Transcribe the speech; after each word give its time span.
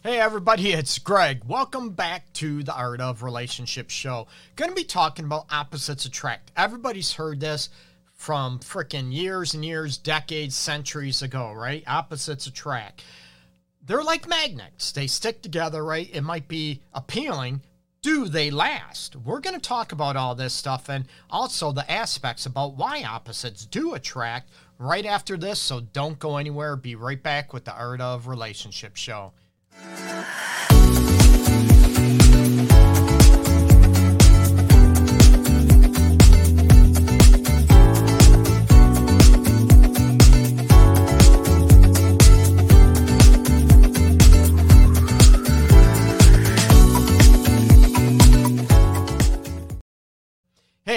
Hey 0.00 0.20
everybody, 0.20 0.70
it's 0.74 0.96
Greg. 1.00 1.42
Welcome 1.44 1.90
back 1.90 2.32
to 2.34 2.62
the 2.62 2.72
Art 2.72 3.00
of 3.00 3.24
Relationship 3.24 3.90
show. 3.90 4.28
Going 4.54 4.70
to 4.70 4.76
be 4.76 4.84
talking 4.84 5.24
about 5.24 5.46
opposites 5.50 6.04
attract. 6.04 6.52
Everybody's 6.56 7.14
heard 7.14 7.40
this 7.40 7.68
from 8.14 8.60
freaking 8.60 9.12
years 9.12 9.54
and 9.54 9.64
years, 9.64 9.98
decades, 9.98 10.54
centuries 10.54 11.20
ago, 11.20 11.52
right? 11.52 11.82
Opposites 11.88 12.46
attract. 12.46 13.02
They're 13.84 14.04
like 14.04 14.28
magnets. 14.28 14.92
They 14.92 15.08
stick 15.08 15.42
together, 15.42 15.84
right? 15.84 16.08
It 16.12 16.22
might 16.22 16.46
be 16.46 16.80
appealing. 16.94 17.62
Do 18.00 18.28
they 18.28 18.52
last? 18.52 19.16
We're 19.16 19.40
going 19.40 19.56
to 19.56 19.60
talk 19.60 19.90
about 19.90 20.14
all 20.16 20.36
this 20.36 20.54
stuff 20.54 20.88
and 20.88 21.06
also 21.28 21.72
the 21.72 21.90
aspects 21.90 22.46
about 22.46 22.76
why 22.76 23.02
opposites 23.02 23.66
do 23.66 23.94
attract 23.94 24.52
right 24.78 25.04
after 25.04 25.36
this. 25.36 25.58
So 25.58 25.80
don't 25.80 26.20
go 26.20 26.36
anywhere. 26.36 26.76
Be 26.76 26.94
right 26.94 27.20
back 27.20 27.52
with 27.52 27.64
the 27.64 27.74
Art 27.74 28.00
of 28.00 28.28
Relationship 28.28 28.94
show. 28.94 29.32
Hey, 29.78 29.86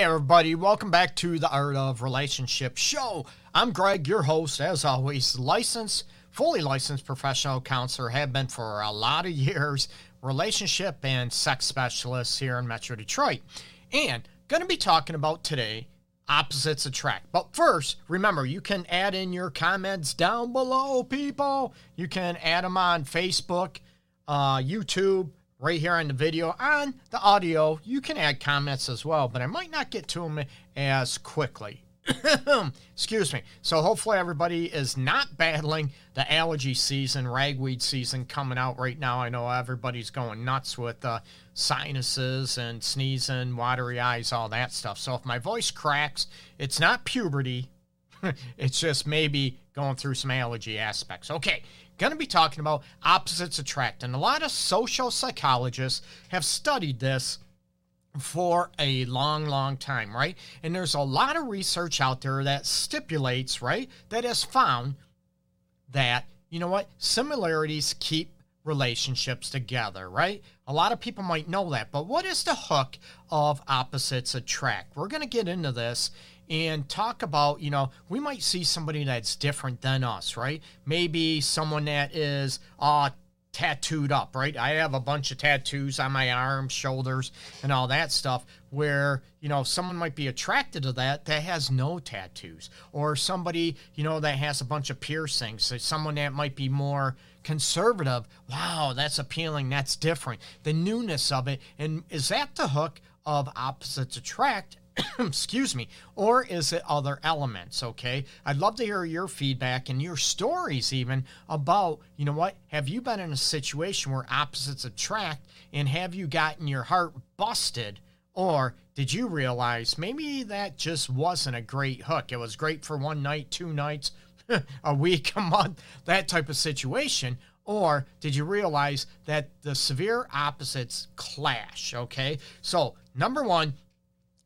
everybody, 0.03 0.55
welcome 0.55 0.89
back 0.89 1.15
to 1.17 1.37
the 1.37 1.47
Art 1.51 1.75
of 1.75 2.01
Relationship 2.01 2.77
show. 2.77 3.27
I'm 3.53 3.73
Greg, 3.73 4.07
your 4.07 4.23
host, 4.23 4.59
as 4.59 4.83
always, 4.83 5.37
licensed, 5.37 6.05
fully 6.31 6.61
licensed 6.61 7.05
professional 7.05 7.61
counselor, 7.61 8.09
have 8.09 8.33
been 8.33 8.47
for 8.47 8.81
a 8.81 8.91
lot 8.91 9.25
of 9.25 9.31
years, 9.31 9.87
relationship 10.21 10.97
and 11.03 11.31
sex 11.31 11.65
specialist 11.65 12.39
here 12.39 12.57
in 12.57 12.67
Metro 12.67 12.95
Detroit. 12.95 13.41
And 13.91 14.27
going 14.47 14.61
to 14.61 14.67
be 14.67 14.77
talking 14.77 15.15
about 15.15 15.43
today 15.43 15.87
opposites 16.27 16.85
attract. 16.85 17.31
But 17.31 17.53
first, 17.53 17.97
remember, 18.07 18.45
you 18.45 18.61
can 18.61 18.85
add 18.89 19.13
in 19.13 19.33
your 19.33 19.49
comments 19.49 20.13
down 20.13 20.53
below, 20.53 21.03
people. 21.03 21.73
You 21.95 22.07
can 22.07 22.37
add 22.37 22.63
them 22.63 22.77
on 22.77 23.03
Facebook, 23.03 23.79
uh, 24.27 24.57
YouTube 24.57 25.29
right 25.59 25.79
here 25.79 25.93
on 25.93 26.07
the 26.07 26.13
video. 26.13 26.55
On 26.59 26.93
the 27.09 27.19
audio, 27.19 27.79
you 27.83 27.99
can 28.01 28.17
add 28.17 28.39
comments 28.39 28.87
as 28.89 29.05
well, 29.05 29.27
but 29.27 29.41
I 29.41 29.47
might 29.47 29.71
not 29.71 29.91
get 29.91 30.07
to 30.09 30.21
them 30.21 30.43
as 30.75 31.17
quickly. 31.17 31.83
Excuse 32.93 33.33
me. 33.33 33.41
So 33.61 33.81
hopefully 33.81 34.17
everybody 34.17 34.65
is 34.65 34.97
not 34.97 35.37
battling 35.37 35.91
the 36.13 36.31
allergy 36.31 36.73
season, 36.73 37.27
ragweed 37.27 37.81
season 37.81 38.25
coming 38.25 38.57
out 38.57 38.79
right 38.79 38.97
now. 38.97 39.19
I 39.19 39.29
know 39.29 39.47
everybody's 39.49 40.09
going 40.09 40.43
nuts 40.43 40.77
with 40.77 41.03
uh, 41.05 41.19
sinuses 41.53 42.57
and 42.57 42.83
sneezing, 42.83 43.55
watery 43.55 43.99
eyes, 43.99 44.31
all 44.31 44.49
that 44.49 44.71
stuff. 44.71 44.97
So 44.97 45.15
if 45.15 45.25
my 45.25 45.37
voice 45.37 45.71
cracks, 45.71 46.27
it's 46.57 46.79
not 46.79 47.05
puberty. 47.05 47.69
it's 48.57 48.79
just 48.79 49.05
maybe 49.05 49.59
going 49.73 49.95
through 49.95 50.15
some 50.15 50.31
allergy 50.31 50.77
aspects. 50.79 51.29
Okay, 51.29 51.63
going 51.97 52.11
to 52.11 52.17
be 52.17 52.25
talking 52.25 52.59
about 52.59 52.83
opposites 53.03 53.59
attract. 53.59 54.03
And 54.03 54.15
a 54.15 54.19
lot 54.19 54.41
of 54.41 54.51
social 54.51 55.11
psychologists 55.11 56.01
have 56.29 56.43
studied 56.43 56.99
this 56.99 57.37
for 58.19 58.69
a 58.77 59.05
long, 59.05 59.45
long 59.45 59.77
time, 59.77 60.15
right? 60.15 60.37
And 60.63 60.75
there's 60.75 60.95
a 60.95 60.99
lot 60.99 61.37
of 61.37 61.47
research 61.47 62.01
out 62.01 62.21
there 62.21 62.43
that 62.43 62.65
stipulates, 62.65 63.61
right, 63.61 63.89
that 64.09 64.23
has 64.23 64.43
found 64.43 64.95
that, 65.91 66.25
you 66.49 66.59
know 66.59 66.67
what, 66.67 66.89
similarities 66.97 67.95
keep 67.99 68.31
relationships 68.63 69.49
together, 69.49 70.09
right? 70.09 70.43
A 70.67 70.73
lot 70.73 70.91
of 70.91 70.99
people 70.99 71.23
might 71.23 71.49
know 71.49 71.69
that, 71.71 71.91
but 71.91 72.05
what 72.05 72.25
is 72.25 72.43
the 72.43 72.55
hook 72.55 72.97
of 73.29 73.61
opposites 73.67 74.35
attract? 74.35 74.95
We're 74.95 75.07
going 75.07 75.23
to 75.23 75.27
get 75.27 75.47
into 75.47 75.71
this 75.71 76.11
and 76.49 76.87
talk 76.89 77.23
about, 77.23 77.61
you 77.61 77.71
know, 77.71 77.91
we 78.09 78.19
might 78.19 78.43
see 78.43 78.63
somebody 78.63 79.05
that's 79.05 79.37
different 79.37 79.81
than 79.81 80.03
us, 80.03 80.35
right? 80.35 80.61
Maybe 80.85 81.39
someone 81.39 81.85
that 81.85 82.13
is 82.13 82.59
uh, 82.77 83.11
tattooed 83.53 84.11
up, 84.11 84.35
right? 84.35 84.55
I 84.55 84.71
have 84.71 84.93
a 84.93 84.99
bunch 84.99 85.31
of 85.31 85.37
tattoos 85.37 85.99
on 85.99 86.11
my 86.11 86.31
arms, 86.31 86.71
shoulders, 86.71 87.31
and 87.63 87.71
all 87.71 87.87
that 87.87 88.11
stuff 88.11 88.45
where, 88.69 89.23
you 89.41 89.49
know, 89.49 89.63
someone 89.63 89.97
might 89.97 90.15
be 90.15 90.27
attracted 90.27 90.83
to 90.83 90.93
that 90.93 91.25
that 91.25 91.43
has 91.43 91.69
no 91.69 91.99
tattoos. 91.99 92.69
Or 92.93 93.15
somebody, 93.15 93.75
you 93.95 94.03
know, 94.03 94.19
that 94.19 94.37
has 94.37 94.61
a 94.61 94.65
bunch 94.65 94.89
of 94.89 94.99
piercings. 94.99 95.63
So 95.63 95.77
someone 95.77 96.15
that 96.15 96.33
might 96.33 96.55
be 96.55 96.69
more 96.69 97.17
conservative. 97.43 98.27
Wow, 98.49 98.93
that's 98.95 99.19
appealing. 99.19 99.69
That's 99.69 99.95
different. 99.95 100.41
The 100.63 100.73
newness 100.73 101.31
of 101.31 101.47
it. 101.47 101.59
And 101.77 102.03
is 102.09 102.29
that 102.29 102.55
the 102.55 102.69
hook 102.69 103.01
of 103.25 103.49
opposites 103.55 104.17
attract? 104.17 104.77
excuse 105.19 105.75
me, 105.75 105.87
or 106.15 106.43
is 106.43 106.73
it 106.73 106.83
other 106.87 107.19
elements? 107.23 107.81
Okay, 107.81 108.25
I'd 108.45 108.57
love 108.57 108.75
to 108.75 108.85
hear 108.85 109.05
your 109.05 109.27
feedback 109.27 109.89
and 109.89 110.01
your 110.01 110.17
stories, 110.17 110.91
even 110.91 111.25
about 111.47 111.99
you 112.17 112.25
know 112.25 112.33
what 112.33 112.55
have 112.67 112.89
you 112.89 113.01
been 113.01 113.19
in 113.19 113.31
a 113.31 113.37
situation 113.37 114.11
where 114.11 114.25
opposites 114.29 114.85
attract, 114.85 115.47
and 115.71 115.87
have 115.87 116.13
you 116.13 116.27
gotten 116.27 116.67
your 116.67 116.83
heart 116.83 117.13
busted, 117.37 117.99
or 118.33 118.75
did 118.93 119.13
you 119.13 119.27
realize 119.27 119.97
maybe 119.97 120.43
that 120.43 120.77
just 120.77 121.09
wasn't 121.09 121.55
a 121.55 121.61
great 121.61 122.03
hook? 122.03 122.31
It 122.31 122.37
was 122.37 122.55
great 122.55 122.83
for 122.83 122.97
one 122.97 123.23
night, 123.23 123.49
two 123.49 123.71
nights, 123.71 124.11
a 124.83 124.93
week, 124.93 125.31
a 125.35 125.41
month, 125.41 125.81
that 126.05 126.27
type 126.27 126.49
of 126.49 126.57
situation. 126.57 127.37
Or 127.63 128.05
did 128.19 128.35
you 128.35 128.43
realize 128.43 129.05
that 129.25 129.49
the 129.61 129.75
severe 129.75 130.27
opposites 130.33 131.07
clash? 131.15 131.93
Okay, 131.93 132.39
so 132.61 132.95
number 133.15 133.43
one, 133.43 133.75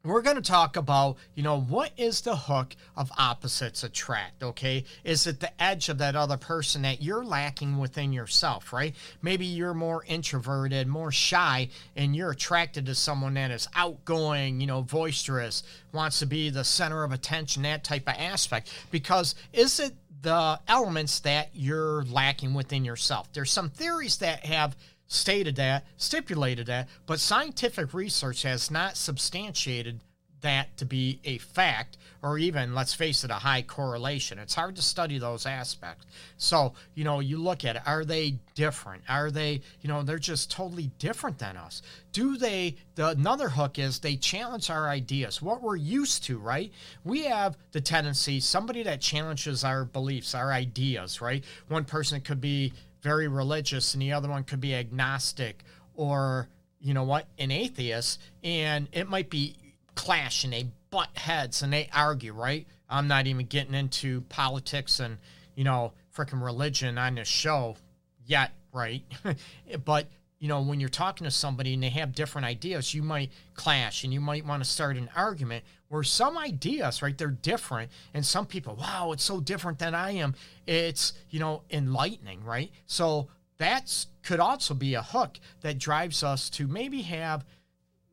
we're 0.06 0.22
going 0.22 0.36
to 0.36 0.42
talk 0.42 0.78
about, 0.78 1.18
you 1.34 1.44
know, 1.44 1.60
what 1.60 1.92
is 1.98 2.22
the 2.22 2.36
hook 2.36 2.76
of 2.96 3.12
opposites 3.18 3.84
attract, 3.84 4.44
okay? 4.44 4.86
Is 5.04 5.26
it 5.28 5.40
the 5.40 5.62
edge 5.62 5.90
of 5.90 5.98
that 5.98 6.16
other 6.16 6.38
person 6.38 6.84
that 6.84 7.02
you're 7.02 7.26
lacking 7.26 7.78
within 7.78 8.14
yourself, 8.14 8.72
right? 8.72 8.96
Maybe 9.22 9.46
you're 9.46 9.74
more 9.74 10.04
introverted, 10.08 10.88
more 10.88 11.12
shy, 11.12 11.70
and 11.96 12.16
you're 12.16 12.32
attracted 12.32 12.86
to 12.86 12.96
someone 12.96 13.34
that 13.34 13.52
is 13.52 13.68
outgoing, 13.76 14.62
you 14.62 14.68
know, 14.68 14.84
boisterous, 14.84 15.64
wants 15.92 16.20
to 16.20 16.26
be 16.26 16.50
the 16.50 16.64
center 16.64 17.04
of 17.04 17.12
attention, 17.12 17.64
that 17.64 17.84
type 17.84 18.08
of 18.08 18.16
aspect. 18.18 18.72
Because 18.92 19.36
is 19.54 19.80
it 19.80 19.96
the 20.22 20.60
elements 20.68 21.20
that 21.22 21.50
you're 21.54 22.04
lacking 22.06 22.54
within 22.54 22.86
yourself? 22.86 23.32
There's 23.34 23.52
some 23.52 23.70
theories 23.70 24.18
that 24.18 24.46
have 24.46 24.76
stated 25.08 25.56
that, 25.56 25.86
stipulated 25.98 26.68
that, 26.68 26.90
but 27.06 27.20
scientific 27.20 27.94
research 27.94 28.44
has 28.44 28.72
not 28.72 28.98
substantiated 28.98 30.02
that 30.46 30.78
to 30.78 30.86
be 30.86 31.20
a 31.24 31.40
fact 31.40 31.98
or 32.22 32.38
even 32.38 32.76
let's 32.76 32.94
face 32.94 33.24
it 33.24 33.32
a 33.32 33.36
high 33.36 33.64
correlation. 33.64 34.38
It's 34.38 34.54
hard 34.54 34.76
to 34.76 34.82
study 34.82 35.18
those 35.18 35.48
aspects. 35.48 36.06
So 36.38 36.74
you 36.94 37.04
know 37.04 37.20
you 37.20 37.38
look 37.38 37.66
at 37.66 37.78
it 37.78 37.82
are 37.86 38.06
they 38.06 38.38
different? 38.54 39.02
Are 39.10 39.32
they 39.32 39.62
you 39.82 39.88
know 39.88 40.04
they're 40.04 40.20
just 40.20 40.52
totally 40.52 40.92
different 41.00 41.40
than 41.40 41.58
us. 41.58 41.82
Do 42.12 42.38
they 42.38 42.76
the 42.94 43.10
another 43.10 43.50
hook 43.50 43.80
is 43.80 44.00
they 44.00 44.18
challenge 44.18 44.70
our 44.70 44.88
ideas 44.88 45.42
what 45.42 45.64
we're 45.64 45.78
used 45.78 46.24
to 46.26 46.38
right? 46.38 46.72
We 47.04 47.24
have 47.24 47.58
the 47.72 47.82
tendency 47.82 48.40
somebody 48.40 48.84
that 48.84 49.02
challenges 49.02 49.64
our 49.64 49.86
beliefs 49.86 50.36
our 50.36 50.52
ideas 50.52 51.22
right? 51.22 51.44
One 51.70 51.86
person 51.86 52.22
could 52.22 52.42
be 52.42 52.72
very 53.06 53.28
religious 53.28 53.94
and 53.94 54.02
the 54.02 54.12
other 54.14 54.28
one 54.28 54.44
could 54.44 54.60
be 54.60 54.74
agnostic 54.74 55.64
or 55.94 56.50
you 56.80 56.92
know 56.92 57.04
what 57.04 57.28
an 57.38 57.52
atheist 57.52 58.20
and 58.44 58.90
it 58.94 59.08
might 59.08 59.30
be 59.30 59.56
clash 59.94 60.44
and 60.44 60.54
they 60.54 60.66
butt 60.90 61.16
heads 61.16 61.62
and 61.62 61.72
they 61.72 61.88
argue 61.94 62.34
right? 62.34 62.66
I'm 62.90 63.08
not 63.08 63.28
even 63.28 63.46
getting 63.46 63.76
into 63.76 64.22
politics 64.22 65.00
and 65.00 65.20
you 65.56 65.64
know 65.64 65.94
freaking 66.18 66.44
religion 66.44 66.98
on 66.98 67.14
this 67.14 67.28
show 67.28 67.76
yet 68.26 68.54
right? 68.74 69.04
But 69.86 70.08
you 70.45 70.50
know 70.50 70.62
when 70.62 70.80
you're 70.80 70.89
talking 70.89 71.25
to 71.25 71.31
somebody 71.31 71.74
and 71.74 71.81
they 71.81 71.89
have 71.89 72.13
different 72.13 72.45
ideas 72.45 72.94
you 72.94 73.01
might 73.01 73.31
clash 73.56 74.03
and 74.03 74.13
you 74.13 74.21
might 74.21 74.45
want 74.45 74.63
to 74.63 74.69
start 74.69 74.95
an 74.95 75.09
argument 75.15 75.63
where 75.88 76.03
some 76.03 76.38
ideas 76.38 77.01
right 77.01 77.18
they're 77.18 77.30
different 77.30 77.89
and 78.13 78.24
some 78.24 78.45
people 78.45 78.75
wow 78.75 79.12
it's 79.12 79.24
so 79.24 79.39
different 79.39 79.80
than 79.80 79.95
i 79.95 80.12
am. 80.12 80.36
It's 80.68 81.13
you 81.31 81.39
know 81.39 81.63
enlightening 81.71 82.44
right? 82.44 82.69
So 82.86 83.30
that 83.57 84.06
could 84.21 84.39
also 84.39 84.75
be 84.75 84.94
a 84.94 85.01
hook 85.01 85.39
that 85.62 85.80
drives 85.80 86.21
us 86.21 86.51
to 86.51 86.68
maybe 86.68 87.01
have 87.01 87.44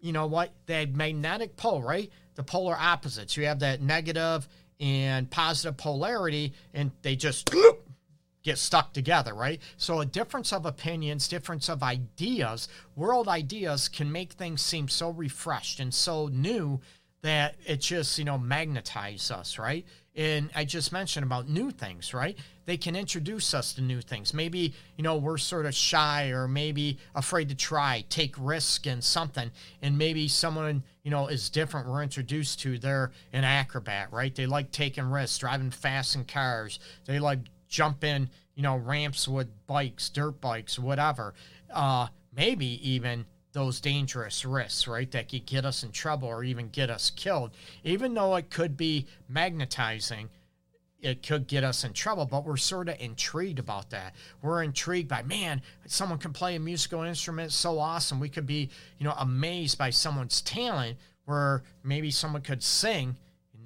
you 0.01 0.13
know 0.13 0.27
what 0.27 0.55
that 0.65 0.95
magnetic 0.95 1.59
pole 1.59 1.83
right? 1.83 2.11
The 2.37 2.43
polar 2.43 2.79
opposites. 2.81 3.37
You 3.37 3.45
have 3.45 3.59
that 3.59 3.83
negative 3.83 4.49
and 4.81 5.31
positive 5.31 5.77
polarity 5.77 6.55
and 6.73 6.93
they 7.03 7.15
just 7.15 7.53
get 8.43 8.59
stuck 8.59 8.93
together, 8.93 9.35
right? 9.35 9.61
So 9.77 10.01
a 10.01 10.07
difference 10.07 10.53
of 10.53 10.67
opinions, 10.67 11.29
difference 11.29 11.69
of 11.69 11.83
ideas, 11.83 12.69
world 12.97 13.29
ideas 13.29 13.89
can 13.89 14.11
make 14.11 14.33
things 14.33 14.63
seem 14.63 14.89
so 14.89 15.11
refreshed 15.11 15.81
and 15.81 15.93
so 15.93 16.29
new 16.29 16.81
that 17.23 17.55
it 17.65 17.81
just, 17.81 18.19
you 18.19 18.25
know, 18.25 18.39
magnetizes 18.39 19.31
us, 19.31 19.59
right? 19.59 19.87
And 20.15 20.51
I 20.55 20.65
just 20.65 20.93
mentioned 20.93 21.25
about 21.25 21.49
new 21.49 21.71
things, 21.71 22.13
right? 22.13 22.37
They 22.67 22.77
can 22.77 22.95
introduce 22.95 23.55
us 23.55 23.73
to 23.75 23.81
new 23.81 24.03
things. 24.03 24.35
Maybe, 24.35 24.75
you 24.97 25.03
know, 25.03 25.17
we're 25.17 25.39
sort 25.39 25.65
of 25.65 25.75
shy 25.75 26.31
or 26.31 26.47
maybe 26.47 26.99
afraid 27.15 27.49
to 27.49 27.55
try, 27.55 28.05
take 28.09 28.35
risk 28.39 28.87
in 28.87 29.01
something. 29.01 29.51
And 29.81 29.97
maybe 29.97 30.29
someone, 30.29 30.83
you 31.03 31.11
know, 31.11 31.29
is 31.29 31.49
different 31.49 31.89
we're 31.89 32.03
introduced 32.03 32.61
to. 32.61 32.79
They're 32.79 33.13
an 33.33 33.45
acrobat, 33.45 34.13
right? 34.13 34.35
They 34.35 34.47
like 34.47 34.71
taking 34.71 35.05
risks, 35.05 35.39
driving 35.39 35.71
fast 35.71 36.15
in 36.15 36.25
cars. 36.25 36.79
They 37.07 37.19
like 37.19 37.39
jumping, 37.73 38.29
you 38.55 38.63
know, 38.63 38.77
ramps 38.77 39.27
with 39.27 39.49
bikes, 39.67 40.11
dirt 40.11 40.41
bikes, 40.41 40.79
whatever. 40.79 41.35
Uh, 41.73 42.07
maybe 42.37 42.79
even 42.89 43.25
those 43.53 43.81
dangerous 43.81 44.45
risks, 44.45 44.87
right? 44.87 45.11
That 45.11 45.31
could 45.31 45.47
get 45.47 45.65
us 45.65 45.83
in 45.83 45.91
trouble 45.91 46.29
or 46.29 46.45
even 46.45 46.69
get 46.69 46.91
us 46.91 47.11
killed. 47.11 47.53
Even 47.83 48.15
though 48.15 48.37
it 48.37 48.51
could 48.51 48.77
be 48.77 49.07
magnetizing, 49.29 50.29
it 51.01 51.27
could 51.27 51.49
get 51.49 51.65
us 51.65 51.83
in 51.83 51.95
trouble, 51.95 52.27
but 52.27 52.45
we're 52.45 52.57
sort 52.57 52.89
of 52.89 53.01
intrigued 53.01 53.59
about 53.59 53.91
that. 53.91 54.15
We're 54.43 54.63
intrigued 54.63 55.09
by, 55.09 55.23
man, 55.23 55.63
someone 55.87 56.19
can 56.19 56.33
play 56.33 56.55
a 56.55 56.61
musical 56.61 57.03
instrument 57.03 57.53
so 57.53 57.79
awesome. 57.79 58.21
We 58.21 58.29
could 58.29 58.47
be, 58.47 58.69
you 58.99 59.05
know, 59.05 59.15
amazed 59.19 59.79
by 59.79 59.91
someone's 59.91 60.43
talent 60.43 60.99
where 61.25 61.63
maybe 61.83 62.11
someone 62.11 62.43
could 62.43 62.63
sing. 62.63 63.17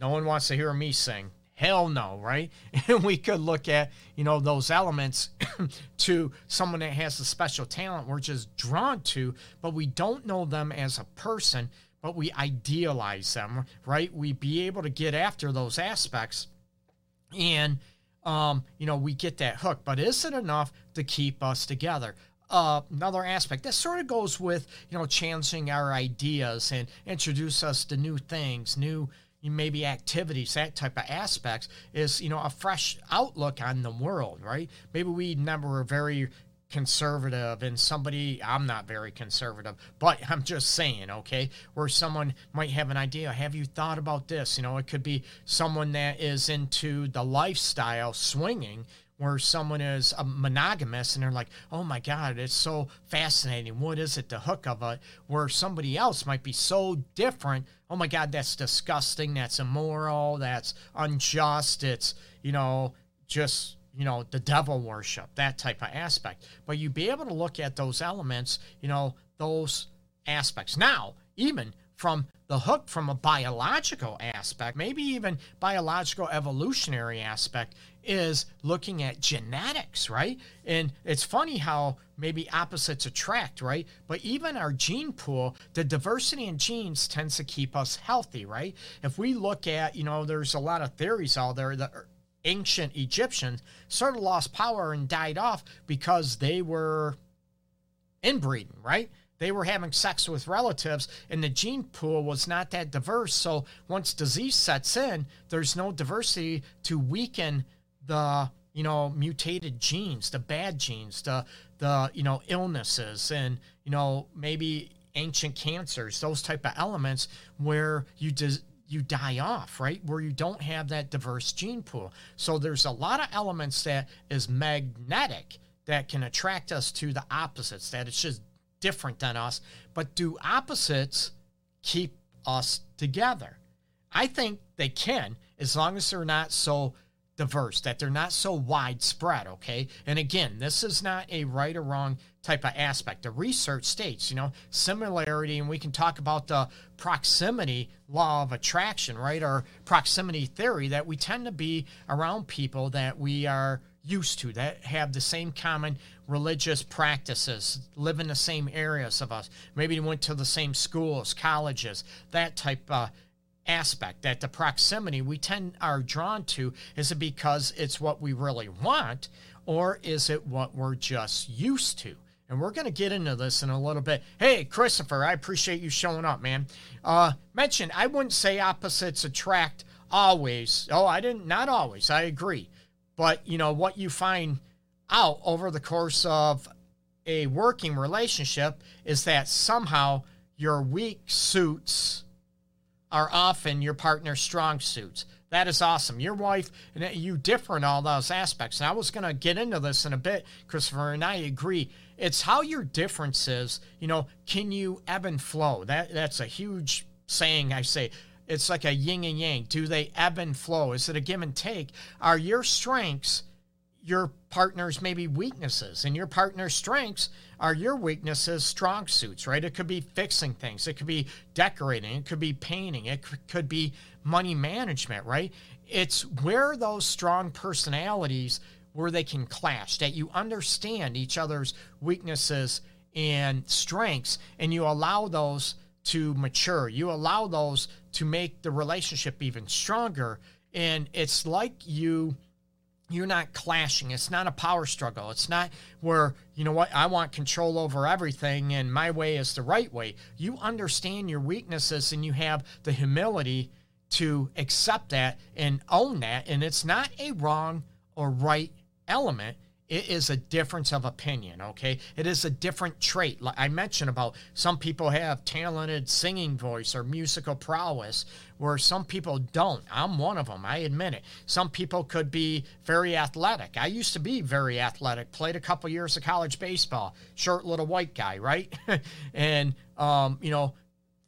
No 0.00 0.10
one 0.10 0.24
wants 0.24 0.48
to 0.48 0.54
hear 0.54 0.72
me 0.72 0.92
sing. 0.92 1.30
Hell 1.56 1.88
no, 1.88 2.20
right? 2.22 2.50
And 2.88 3.02
we 3.02 3.16
could 3.16 3.40
look 3.40 3.68
at, 3.68 3.90
you 4.14 4.24
know, 4.24 4.38
those 4.38 4.70
elements 4.70 5.30
to 5.98 6.30
someone 6.46 6.80
that 6.80 6.92
has 6.92 7.18
a 7.18 7.24
special 7.24 7.66
talent 7.66 8.06
we're 8.06 8.20
just 8.20 8.54
drawn 8.56 9.00
to, 9.00 9.34
but 9.60 9.74
we 9.74 9.86
don't 9.86 10.26
know 10.26 10.44
them 10.44 10.70
as 10.70 10.98
a 10.98 11.04
person, 11.16 11.70
but 12.02 12.14
we 12.14 12.30
idealize 12.32 13.32
them, 13.34 13.64
right? 13.84 14.14
We 14.14 14.32
be 14.32 14.66
able 14.66 14.82
to 14.82 14.90
get 14.90 15.14
after 15.14 15.50
those 15.50 15.78
aspects 15.78 16.46
and 17.36 17.78
um, 18.24 18.64
you 18.78 18.86
know, 18.86 18.96
we 18.96 19.14
get 19.14 19.38
that 19.38 19.56
hook, 19.60 19.80
but 19.84 20.00
is 20.00 20.24
it 20.24 20.34
enough 20.34 20.72
to 20.94 21.04
keep 21.04 21.42
us 21.42 21.64
together? 21.64 22.16
Uh, 22.50 22.80
another 22.92 23.24
aspect 23.24 23.62
that 23.62 23.72
sort 23.72 23.98
of 23.98 24.06
goes 24.06 24.38
with 24.38 24.68
you 24.88 24.96
know 24.96 25.04
challenging 25.06 25.68
our 25.68 25.92
ideas 25.92 26.70
and 26.70 26.86
introduce 27.04 27.62
us 27.62 27.84
to 27.86 27.96
new 27.96 28.18
things, 28.18 28.76
new 28.76 29.08
maybe 29.42 29.86
activities, 29.86 30.54
that 30.54 30.74
type 30.74 30.96
of 30.96 31.04
aspects, 31.08 31.68
is, 31.92 32.20
you 32.20 32.28
know, 32.28 32.40
a 32.40 32.50
fresh 32.50 32.98
outlook 33.10 33.60
on 33.62 33.82
the 33.82 33.90
world, 33.90 34.40
right? 34.42 34.68
Maybe 34.92 35.08
we 35.08 35.34
never 35.34 35.68
were 35.68 35.84
very 35.84 36.28
conservative 36.68 37.62
and 37.62 37.78
somebody 37.78 38.40
I'm 38.42 38.66
not 38.66 38.88
very 38.88 39.12
conservative, 39.12 39.76
but 39.98 40.18
I'm 40.28 40.42
just 40.42 40.70
saying, 40.72 41.10
okay, 41.10 41.50
where 41.74 41.88
someone 41.88 42.34
might 42.52 42.70
have 42.70 42.90
an 42.90 42.96
idea, 42.96 43.32
have 43.32 43.54
you 43.54 43.64
thought 43.64 43.98
about 43.98 44.28
this? 44.28 44.56
You 44.56 44.62
know, 44.64 44.76
it 44.78 44.86
could 44.86 45.02
be 45.02 45.22
someone 45.44 45.92
that 45.92 46.20
is 46.20 46.48
into 46.48 47.08
the 47.08 47.24
lifestyle 47.24 48.12
swinging 48.12 48.86
where 49.18 49.38
someone 49.38 49.80
is 49.80 50.12
a 50.18 50.24
monogamous 50.24 51.14
and 51.14 51.22
they're 51.22 51.32
like, 51.32 51.48
oh 51.72 51.82
my 51.82 52.00
God, 52.00 52.38
it's 52.38 52.52
so 52.52 52.88
fascinating. 53.06 53.80
What 53.80 53.98
is 53.98 54.18
it, 54.18 54.28
the 54.28 54.38
hook 54.38 54.66
of 54.66 54.82
it? 54.82 55.00
Where 55.26 55.48
somebody 55.48 55.96
else 55.96 56.26
might 56.26 56.42
be 56.42 56.52
so 56.52 56.96
different. 57.14 57.66
Oh 57.88 57.96
my 57.96 58.08
God, 58.08 58.30
that's 58.30 58.56
disgusting. 58.56 59.34
That's 59.34 59.58
immoral. 59.58 60.36
That's 60.36 60.74
unjust. 60.94 61.82
It's, 61.82 62.14
you 62.42 62.52
know, 62.52 62.92
just, 63.26 63.76
you 63.96 64.04
know, 64.04 64.24
the 64.30 64.40
devil 64.40 64.80
worship, 64.80 65.30
that 65.36 65.56
type 65.56 65.82
of 65.82 65.88
aspect. 65.92 66.46
But 66.66 66.76
you 66.76 66.90
be 66.90 67.08
able 67.08 67.24
to 67.24 67.34
look 67.34 67.58
at 67.58 67.76
those 67.76 68.02
elements, 68.02 68.58
you 68.82 68.88
know, 68.88 69.14
those 69.38 69.86
aspects. 70.26 70.76
Now, 70.76 71.14
even 71.36 71.72
from 71.94 72.26
the 72.48 72.60
hook 72.60 72.88
from 72.88 73.08
a 73.08 73.14
biological 73.14 74.16
aspect, 74.20 74.76
maybe 74.76 75.02
even 75.02 75.38
biological 75.58 76.28
evolutionary 76.28 77.20
aspect, 77.20 77.74
is 78.04 78.46
looking 78.62 79.02
at 79.02 79.20
genetics, 79.20 80.08
right? 80.08 80.38
And 80.64 80.92
it's 81.04 81.24
funny 81.24 81.58
how 81.58 81.96
maybe 82.16 82.48
opposites 82.50 83.04
attract, 83.04 83.60
right? 83.60 83.86
But 84.06 84.24
even 84.24 84.56
our 84.56 84.72
gene 84.72 85.12
pool, 85.12 85.56
the 85.74 85.82
diversity 85.82 86.44
in 86.44 86.58
genes 86.58 87.08
tends 87.08 87.36
to 87.36 87.44
keep 87.44 87.74
us 87.74 87.96
healthy, 87.96 88.46
right? 88.46 88.74
If 89.02 89.18
we 89.18 89.34
look 89.34 89.66
at, 89.66 89.96
you 89.96 90.04
know, 90.04 90.24
there's 90.24 90.54
a 90.54 90.60
lot 90.60 90.82
of 90.82 90.94
theories 90.94 91.36
out 91.36 91.56
there 91.56 91.74
that 91.74 91.92
ancient 92.44 92.96
Egyptians 92.96 93.60
sort 93.88 94.16
of 94.16 94.22
lost 94.22 94.52
power 94.52 94.92
and 94.92 95.08
died 95.08 95.36
off 95.36 95.64
because 95.86 96.36
they 96.36 96.62
were 96.62 97.16
inbreeding, 98.22 98.76
right? 98.82 99.10
They 99.38 99.52
were 99.52 99.64
having 99.64 99.92
sex 99.92 100.28
with 100.28 100.48
relatives, 100.48 101.08
and 101.28 101.42
the 101.42 101.48
gene 101.48 101.84
pool 101.84 102.24
was 102.24 102.48
not 102.48 102.70
that 102.70 102.90
diverse. 102.90 103.34
So 103.34 103.64
once 103.88 104.14
disease 104.14 104.54
sets 104.54 104.96
in, 104.96 105.26
there's 105.48 105.76
no 105.76 105.92
diversity 105.92 106.62
to 106.84 106.98
weaken 106.98 107.64
the 108.06 108.50
you 108.72 108.82
know 108.82 109.10
mutated 109.10 109.80
genes, 109.80 110.30
the 110.30 110.38
bad 110.38 110.78
genes, 110.78 111.22
the 111.22 111.44
the 111.78 112.10
you 112.14 112.22
know 112.22 112.42
illnesses, 112.48 113.30
and 113.30 113.58
you 113.84 113.90
know 113.90 114.26
maybe 114.34 114.90
ancient 115.14 115.54
cancers, 115.54 116.20
those 116.20 116.42
type 116.42 116.64
of 116.66 116.72
elements 116.76 117.28
where 117.58 118.04
you 118.18 118.30
just 118.30 118.62
you 118.88 119.02
die 119.02 119.38
off, 119.38 119.80
right? 119.80 120.00
Where 120.04 120.20
you 120.20 120.32
don't 120.32 120.60
have 120.62 120.88
that 120.88 121.10
diverse 121.10 121.52
gene 121.52 121.82
pool. 121.82 122.12
So 122.36 122.58
there's 122.58 122.84
a 122.84 122.90
lot 122.90 123.20
of 123.20 123.26
elements 123.32 123.82
that 123.84 124.08
is 124.30 124.48
magnetic 124.48 125.58
that 125.86 126.08
can 126.08 126.22
attract 126.22 126.72
us 126.72 126.92
to 126.92 127.12
the 127.12 127.24
opposites, 127.30 127.90
that 127.90 128.06
it's 128.06 128.20
just 128.20 128.42
different 128.80 129.18
than 129.18 129.36
us. 129.36 129.60
But 129.94 130.14
do 130.14 130.36
opposites 130.42 131.32
keep 131.82 132.16
us 132.46 132.80
together? 132.96 133.58
I 134.12 134.26
think 134.26 134.60
they 134.76 134.88
can, 134.88 135.36
as 135.58 135.76
long 135.76 135.96
as 135.96 136.10
they're 136.10 136.24
not 136.24 136.52
so 136.52 136.94
diverse, 137.36 137.80
that 137.82 137.98
they're 137.98 138.08
not 138.08 138.32
so 138.32 138.54
widespread, 138.54 139.46
okay? 139.46 139.88
And 140.06 140.18
again, 140.18 140.58
this 140.58 140.82
is 140.82 141.02
not 141.02 141.30
a 141.30 141.44
right 141.44 141.76
or 141.76 141.82
wrong 141.82 142.16
type 142.42 142.64
of 142.64 142.72
aspect. 142.74 143.24
The 143.24 143.30
research 143.30 143.84
states, 143.84 144.30
you 144.30 144.36
know, 144.36 144.52
similarity, 144.70 145.58
and 145.58 145.68
we 145.68 145.78
can 145.78 145.92
talk 145.92 146.18
about 146.18 146.46
the 146.46 146.68
proximity 146.96 147.90
law 148.08 148.42
of 148.42 148.52
attraction, 148.52 149.18
right? 149.18 149.42
Or 149.42 149.64
proximity 149.84 150.46
theory 150.46 150.88
that 150.88 151.06
we 151.06 151.16
tend 151.16 151.44
to 151.44 151.52
be 151.52 151.86
around 152.08 152.46
people 152.46 152.90
that 152.90 153.18
we 153.18 153.46
are 153.46 153.82
used 154.06 154.38
to, 154.40 154.52
that 154.52 154.84
have 154.84 155.12
the 155.12 155.20
same 155.20 155.52
common 155.52 155.98
religious 156.28 156.82
practices, 156.82 157.80
live 157.96 158.20
in 158.20 158.28
the 158.28 158.34
same 158.34 158.68
areas 158.72 159.20
of 159.20 159.32
us, 159.32 159.50
maybe 159.74 159.98
went 160.00 160.22
to 160.22 160.34
the 160.34 160.44
same 160.44 160.74
schools, 160.74 161.34
colleges, 161.34 162.04
that 162.30 162.56
type 162.56 162.90
of 162.90 163.10
aspect 163.68 164.22
that 164.22 164.40
the 164.40 164.48
proximity 164.48 165.20
we 165.20 165.38
tend 165.38 165.74
are 165.80 166.00
drawn 166.00 166.44
to 166.44 166.72
is 166.94 167.10
it 167.10 167.18
because 167.18 167.72
it's 167.76 168.00
what 168.00 168.22
we 168.22 168.32
really 168.32 168.68
want 168.68 169.28
or 169.64 169.98
is 170.02 170.30
it 170.30 170.46
what 170.46 170.74
we're 170.74 170.94
just 170.94 171.48
used 171.48 171.98
to? 171.98 172.14
And 172.48 172.60
we're 172.60 172.70
going 172.70 172.84
to 172.84 172.92
get 172.92 173.10
into 173.10 173.34
this 173.34 173.64
in 173.64 173.70
a 173.70 173.80
little 173.80 174.02
bit. 174.02 174.22
Hey 174.38 174.64
christopher 174.64 175.24
i 175.24 175.32
appreciate 175.32 175.80
you 175.80 175.90
showing 175.90 176.24
up 176.24 176.40
man. 176.40 176.66
Uh 177.04 177.32
mentioned 177.54 177.90
i 177.94 178.06
wouldn't 178.06 178.32
say 178.32 178.60
opposites 178.60 179.24
attract 179.24 179.84
always. 180.10 180.88
Oh 180.92 181.06
i 181.06 181.20
didn't 181.20 181.46
not 181.46 181.68
always 181.68 182.08
i 182.08 182.22
agree 182.22 182.68
but 183.16 183.46
you 183.46 183.58
know 183.58 183.72
what 183.72 183.98
you 183.98 184.10
find 184.10 184.58
out 185.10 185.38
over 185.44 185.70
the 185.70 185.80
course 185.80 186.24
of 186.24 186.68
a 187.26 187.46
working 187.46 187.96
relationship 187.96 188.82
is 189.04 189.24
that 189.24 189.48
somehow 189.48 190.22
your 190.56 190.82
weak 190.82 191.22
suits 191.26 192.24
are 193.10 193.28
often 193.32 193.82
your 193.82 193.94
partner's 193.94 194.40
strong 194.40 194.80
suits. 194.80 195.26
That 195.50 195.68
is 195.68 195.80
awesome. 195.80 196.20
Your 196.20 196.34
wife 196.34 196.70
and 196.94 197.14
you 197.14 197.36
differ 197.36 197.76
in 197.76 197.84
all 197.84 198.02
those 198.02 198.30
aspects. 198.30 198.80
And 198.80 198.88
I 198.88 198.92
was 198.92 199.10
going 199.10 199.24
to 199.24 199.32
get 199.32 199.58
into 199.58 199.78
this 199.78 200.04
in 200.04 200.12
a 200.12 200.18
bit, 200.18 200.44
Christopher, 200.66 201.12
and 201.12 201.24
I 201.24 201.36
agree. 201.36 201.88
It's 202.18 202.42
how 202.42 202.62
your 202.62 202.82
differences, 202.82 203.80
you 204.00 204.08
know, 204.08 204.26
can 204.46 204.72
you 204.72 205.02
ebb 205.06 205.24
and 205.24 205.40
flow? 205.40 205.84
That 205.84 206.12
that's 206.12 206.40
a 206.40 206.46
huge 206.46 207.06
saying 207.26 207.72
I 207.72 207.82
say. 207.82 208.10
It's 208.46 208.70
like 208.70 208.84
a 208.84 208.92
yin 208.92 209.24
and 209.24 209.38
yang. 209.38 209.64
Do 209.64 209.86
they 209.86 210.12
ebb 210.14 210.38
and 210.38 210.56
flow? 210.56 210.92
Is 210.92 211.08
it 211.08 211.16
a 211.16 211.20
give 211.20 211.42
and 211.42 211.54
take? 211.54 211.88
Are 212.20 212.38
your 212.38 212.62
strengths 212.62 213.42
your 214.06 214.30
partner's 214.50 215.02
maybe 215.02 215.26
weaknesses 215.26 216.04
and 216.04 216.14
your 216.14 216.28
partner's 216.28 216.72
strengths 216.72 217.28
are 217.58 217.74
your 217.74 217.96
weaknesses 217.96 218.64
strong 218.64 219.08
suits 219.08 219.48
right 219.48 219.64
it 219.64 219.74
could 219.74 219.88
be 219.88 220.00
fixing 220.00 220.54
things 220.54 220.86
it 220.86 220.94
could 220.94 221.08
be 221.08 221.26
decorating 221.54 222.14
it 222.14 222.24
could 222.24 222.38
be 222.38 222.52
painting 222.52 223.06
it 223.06 223.20
could 223.48 223.68
be 223.68 223.92
money 224.22 224.54
management 224.54 225.26
right 225.26 225.52
it's 225.88 226.22
where 226.42 226.76
those 226.76 227.04
strong 227.04 227.50
personalities 227.50 228.60
where 228.92 229.10
they 229.10 229.24
can 229.24 229.44
clash 229.44 229.98
that 229.98 230.14
you 230.14 230.30
understand 230.32 231.16
each 231.16 231.36
other's 231.36 231.74
weaknesses 232.00 232.82
and 233.16 233.68
strengths 233.68 234.38
and 234.60 234.72
you 234.72 234.84
allow 234.84 235.26
those 235.26 235.74
to 236.06 236.34
mature 236.34 236.88
you 236.88 237.10
allow 237.10 237.46
those 237.46 237.88
to 238.12 238.24
make 238.24 238.62
the 238.62 238.70
relationship 238.70 239.42
even 239.42 239.66
stronger 239.68 240.38
and 240.72 241.08
it's 241.12 241.46
like 241.46 241.74
you 241.86 242.36
you're 243.08 243.26
not 243.26 243.52
clashing. 243.52 244.10
It's 244.10 244.30
not 244.30 244.46
a 244.46 244.52
power 244.52 244.84
struggle. 244.84 245.30
It's 245.30 245.48
not 245.48 245.70
where, 246.00 246.34
you 246.54 246.64
know 246.64 246.72
what, 246.72 246.92
I 246.92 247.06
want 247.06 247.32
control 247.32 247.78
over 247.78 248.06
everything 248.06 248.74
and 248.74 248.92
my 248.92 249.12
way 249.12 249.36
is 249.36 249.54
the 249.54 249.62
right 249.62 249.92
way. 249.92 250.16
You 250.36 250.58
understand 250.60 251.30
your 251.30 251.40
weaknesses 251.40 252.12
and 252.12 252.24
you 252.24 252.32
have 252.32 252.64
the 252.82 252.92
humility 252.92 253.70
to 254.10 254.50
accept 254.56 255.10
that 255.10 255.38
and 255.56 255.80
own 255.88 256.20
that. 256.20 256.48
And 256.48 256.62
it's 256.62 256.84
not 256.84 257.10
a 257.18 257.32
wrong 257.32 257.84
or 258.16 258.30
right 258.30 258.72
element. 259.06 259.56
It 259.88 260.08
is 260.08 260.30
a 260.30 260.36
difference 260.36 260.92
of 260.92 261.04
opinion, 261.04 261.62
okay? 261.62 261.98
It 262.16 262.26
is 262.26 262.44
a 262.44 262.50
different 262.50 263.00
trait. 263.00 263.40
Like 263.40 263.54
I 263.56 263.68
mentioned 263.68 264.10
about 264.10 264.34
some 264.52 264.78
people 264.78 265.10
have 265.10 265.44
talented 265.44 266.08
singing 266.08 266.56
voice 266.56 266.94
or 266.96 267.04
musical 267.04 267.54
prowess, 267.54 268.24
where 268.58 268.78
some 268.78 269.04
people 269.04 269.38
don't. 269.38 269.84
I'm 269.90 270.18
one 270.18 270.38
of 270.38 270.46
them, 270.46 270.64
I 270.64 270.78
admit 270.78 271.14
it. 271.14 271.22
Some 271.46 271.70
people 271.70 272.02
could 272.02 272.32
be 272.32 272.64
very 272.84 273.16
athletic. 273.16 273.76
I 273.76 273.86
used 273.86 274.12
to 274.14 274.18
be 274.18 274.40
very 274.40 274.80
athletic, 274.80 275.30
played 275.30 275.54
a 275.54 275.60
couple 275.60 275.88
years 275.88 276.16
of 276.16 276.24
college 276.24 276.58
baseball, 276.58 277.14
short 277.36 277.64
little 277.64 277.86
white 277.86 278.14
guy, 278.14 278.38
right? 278.38 278.72
and, 279.34 279.74
um, 279.96 280.38
you 280.42 280.50
know, 280.50 280.74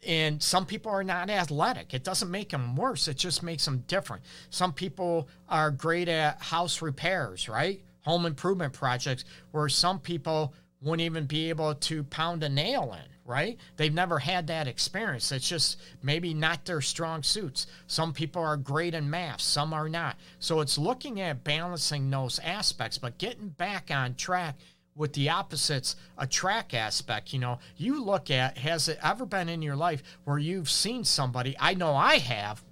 and 0.04 0.42
some 0.42 0.66
people 0.66 0.90
are 0.90 1.04
not 1.04 1.30
athletic. 1.30 1.94
It 1.94 2.02
doesn't 2.02 2.30
make 2.30 2.50
them 2.50 2.74
worse, 2.74 3.06
it 3.06 3.18
just 3.18 3.44
makes 3.44 3.64
them 3.64 3.84
different. 3.86 4.24
Some 4.50 4.72
people 4.72 5.28
are 5.48 5.70
great 5.70 6.08
at 6.08 6.42
house 6.42 6.82
repairs, 6.82 7.48
right? 7.48 7.80
Home 8.08 8.24
improvement 8.24 8.72
projects 8.72 9.26
where 9.50 9.68
some 9.68 9.98
people 10.00 10.54
wouldn't 10.80 11.04
even 11.04 11.26
be 11.26 11.50
able 11.50 11.74
to 11.74 12.02
pound 12.04 12.42
a 12.42 12.48
nail 12.48 12.96
in, 12.98 13.12
right? 13.26 13.58
They've 13.76 13.92
never 13.92 14.18
had 14.18 14.46
that 14.46 14.66
experience. 14.66 15.30
It's 15.30 15.46
just 15.46 15.78
maybe 16.02 16.32
not 16.32 16.64
their 16.64 16.80
strong 16.80 17.22
suits. 17.22 17.66
Some 17.86 18.14
people 18.14 18.40
are 18.40 18.56
great 18.56 18.94
in 18.94 19.10
math, 19.10 19.42
some 19.42 19.74
are 19.74 19.90
not. 19.90 20.16
So 20.38 20.60
it's 20.60 20.78
looking 20.78 21.20
at 21.20 21.44
balancing 21.44 22.08
those 22.08 22.38
aspects, 22.38 22.96
but 22.96 23.18
getting 23.18 23.50
back 23.50 23.90
on 23.90 24.14
track 24.14 24.56
with 24.96 25.12
the 25.12 25.28
opposites 25.28 25.94
attract 26.16 26.72
aspect. 26.72 27.34
You 27.34 27.40
know, 27.40 27.58
you 27.76 28.02
look 28.02 28.30
at 28.30 28.56
has 28.56 28.88
it 28.88 28.98
ever 29.02 29.26
been 29.26 29.50
in 29.50 29.60
your 29.60 29.76
life 29.76 30.02
where 30.24 30.38
you've 30.38 30.70
seen 30.70 31.04
somebody, 31.04 31.54
I 31.60 31.74
know 31.74 31.94
I 31.94 32.16
have, 32.16 32.64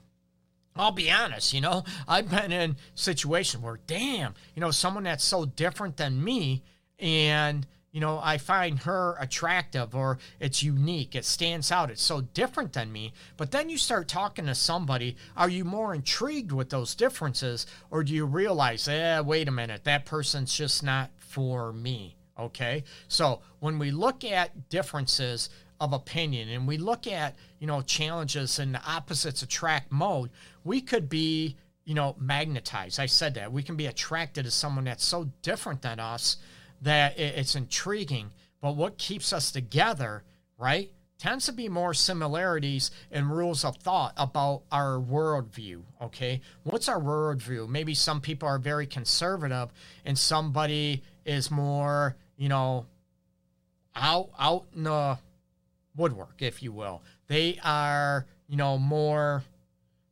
I'll 0.77 0.93
be 0.93 1.11
honest, 1.11 1.53
you 1.53 1.61
know, 1.61 1.85
I've 2.07 2.31
been 2.31 2.53
in 2.53 2.77
situations 2.95 3.63
where, 3.63 3.79
damn, 3.87 4.35
you 4.55 4.61
know, 4.61 4.71
someone 4.71 5.05
that's 5.05 5.25
so 5.25 5.45
different 5.47 5.97
than 5.97 6.23
me, 6.23 6.63
and 6.99 7.67
you 7.97 8.01
know, 8.01 8.21
I 8.23 8.37
find 8.37 8.81
her 8.81 9.17
attractive 9.19 9.95
or 9.95 10.19
it's 10.39 10.63
unique, 10.63 11.15
it 11.15 11.25
stands 11.25 11.73
out, 11.73 11.91
it's 11.91 12.03
so 12.03 12.21
different 12.21 12.75
than 12.75 12.93
me. 12.93 13.15
But 13.39 13.53
then 13.53 13.71
you 13.71 13.79
start 13.79 14.07
talking 14.07 14.45
to 14.45 14.55
somebody, 14.55 15.17
are 15.35 15.49
you 15.49 15.65
more 15.65 15.95
intrigued 15.95 16.53
with 16.53 16.69
those 16.69 16.95
differences, 16.95 17.65
or 17.91 18.05
do 18.05 18.13
you 18.13 18.27
realize, 18.27 18.87
eh, 18.87 19.21
wait 19.21 19.49
a 19.49 19.51
minute, 19.51 19.85
that 19.85 20.05
person's 20.05 20.55
just 20.55 20.83
not 20.83 21.09
for 21.17 21.73
me? 21.73 22.17
Okay, 22.39 22.85
so 23.09 23.41
when 23.61 23.79
we 23.79 23.91
look 23.91 24.25
at 24.25 24.69
differences, 24.69 25.49
of 25.81 25.93
opinion 25.93 26.49
and 26.49 26.67
we 26.67 26.79
look 26.79 27.07
at 27.07 27.37
you 27.59 27.67
know 27.67 27.83
challenges 27.83 28.59
and 28.59 28.79
opposites 28.87 29.43
attract 29.43 29.91
mode 29.93 30.31
we 30.65 30.81
could 30.81 31.09
be 31.09 31.57
you 31.85 31.95
know 31.95 32.15
magnetized 32.19 32.99
i 32.99 33.07
said 33.07 33.35
that 33.35 33.53
we 33.53 33.63
can 33.63 33.77
be 33.77 33.87
attracted 33.87 34.45
to 34.45 34.51
someone 34.51 34.85
that's 34.85 35.05
so 35.05 35.31
different 35.43 35.83
than 35.83 36.01
us 36.01 36.37
that 36.81 37.19
it's 37.19 37.55
intriguing 37.55 38.31
but 38.61 38.77
what 38.77 38.99
keeps 38.99 39.33
us 39.33 39.51
together 39.51 40.23
right 40.59 40.91
tends 41.19 41.47
to 41.47 41.53
be 41.53 41.69
more 41.69 41.95
similarities 41.95 42.91
and 43.11 43.31
rules 43.31 43.65
of 43.65 43.77
thought 43.77 44.13
about 44.17 44.63
our 44.71 44.99
worldview. 44.99 45.83
Okay, 46.01 46.41
what's 46.65 46.89
our 46.89 47.01
worldview? 47.01 47.69
Maybe 47.69 47.95
some 47.95 48.21
people 48.21 48.49
are 48.49 48.59
very 48.59 48.87
conservative, 48.87 49.71
and 50.05 50.19
somebody 50.19 51.03
is 51.25 51.51
more, 51.51 52.17
you 52.37 52.49
know, 52.49 52.87
out 53.95 54.31
out 54.39 54.67
in 54.75 54.85
the 54.85 55.19
woodwork, 55.97 56.41
if 56.41 56.63
you 56.63 56.73
will. 56.73 57.03
They 57.27 57.59
are, 57.65 58.27
you 58.49 58.57
know, 58.57 58.79
more, 58.79 59.43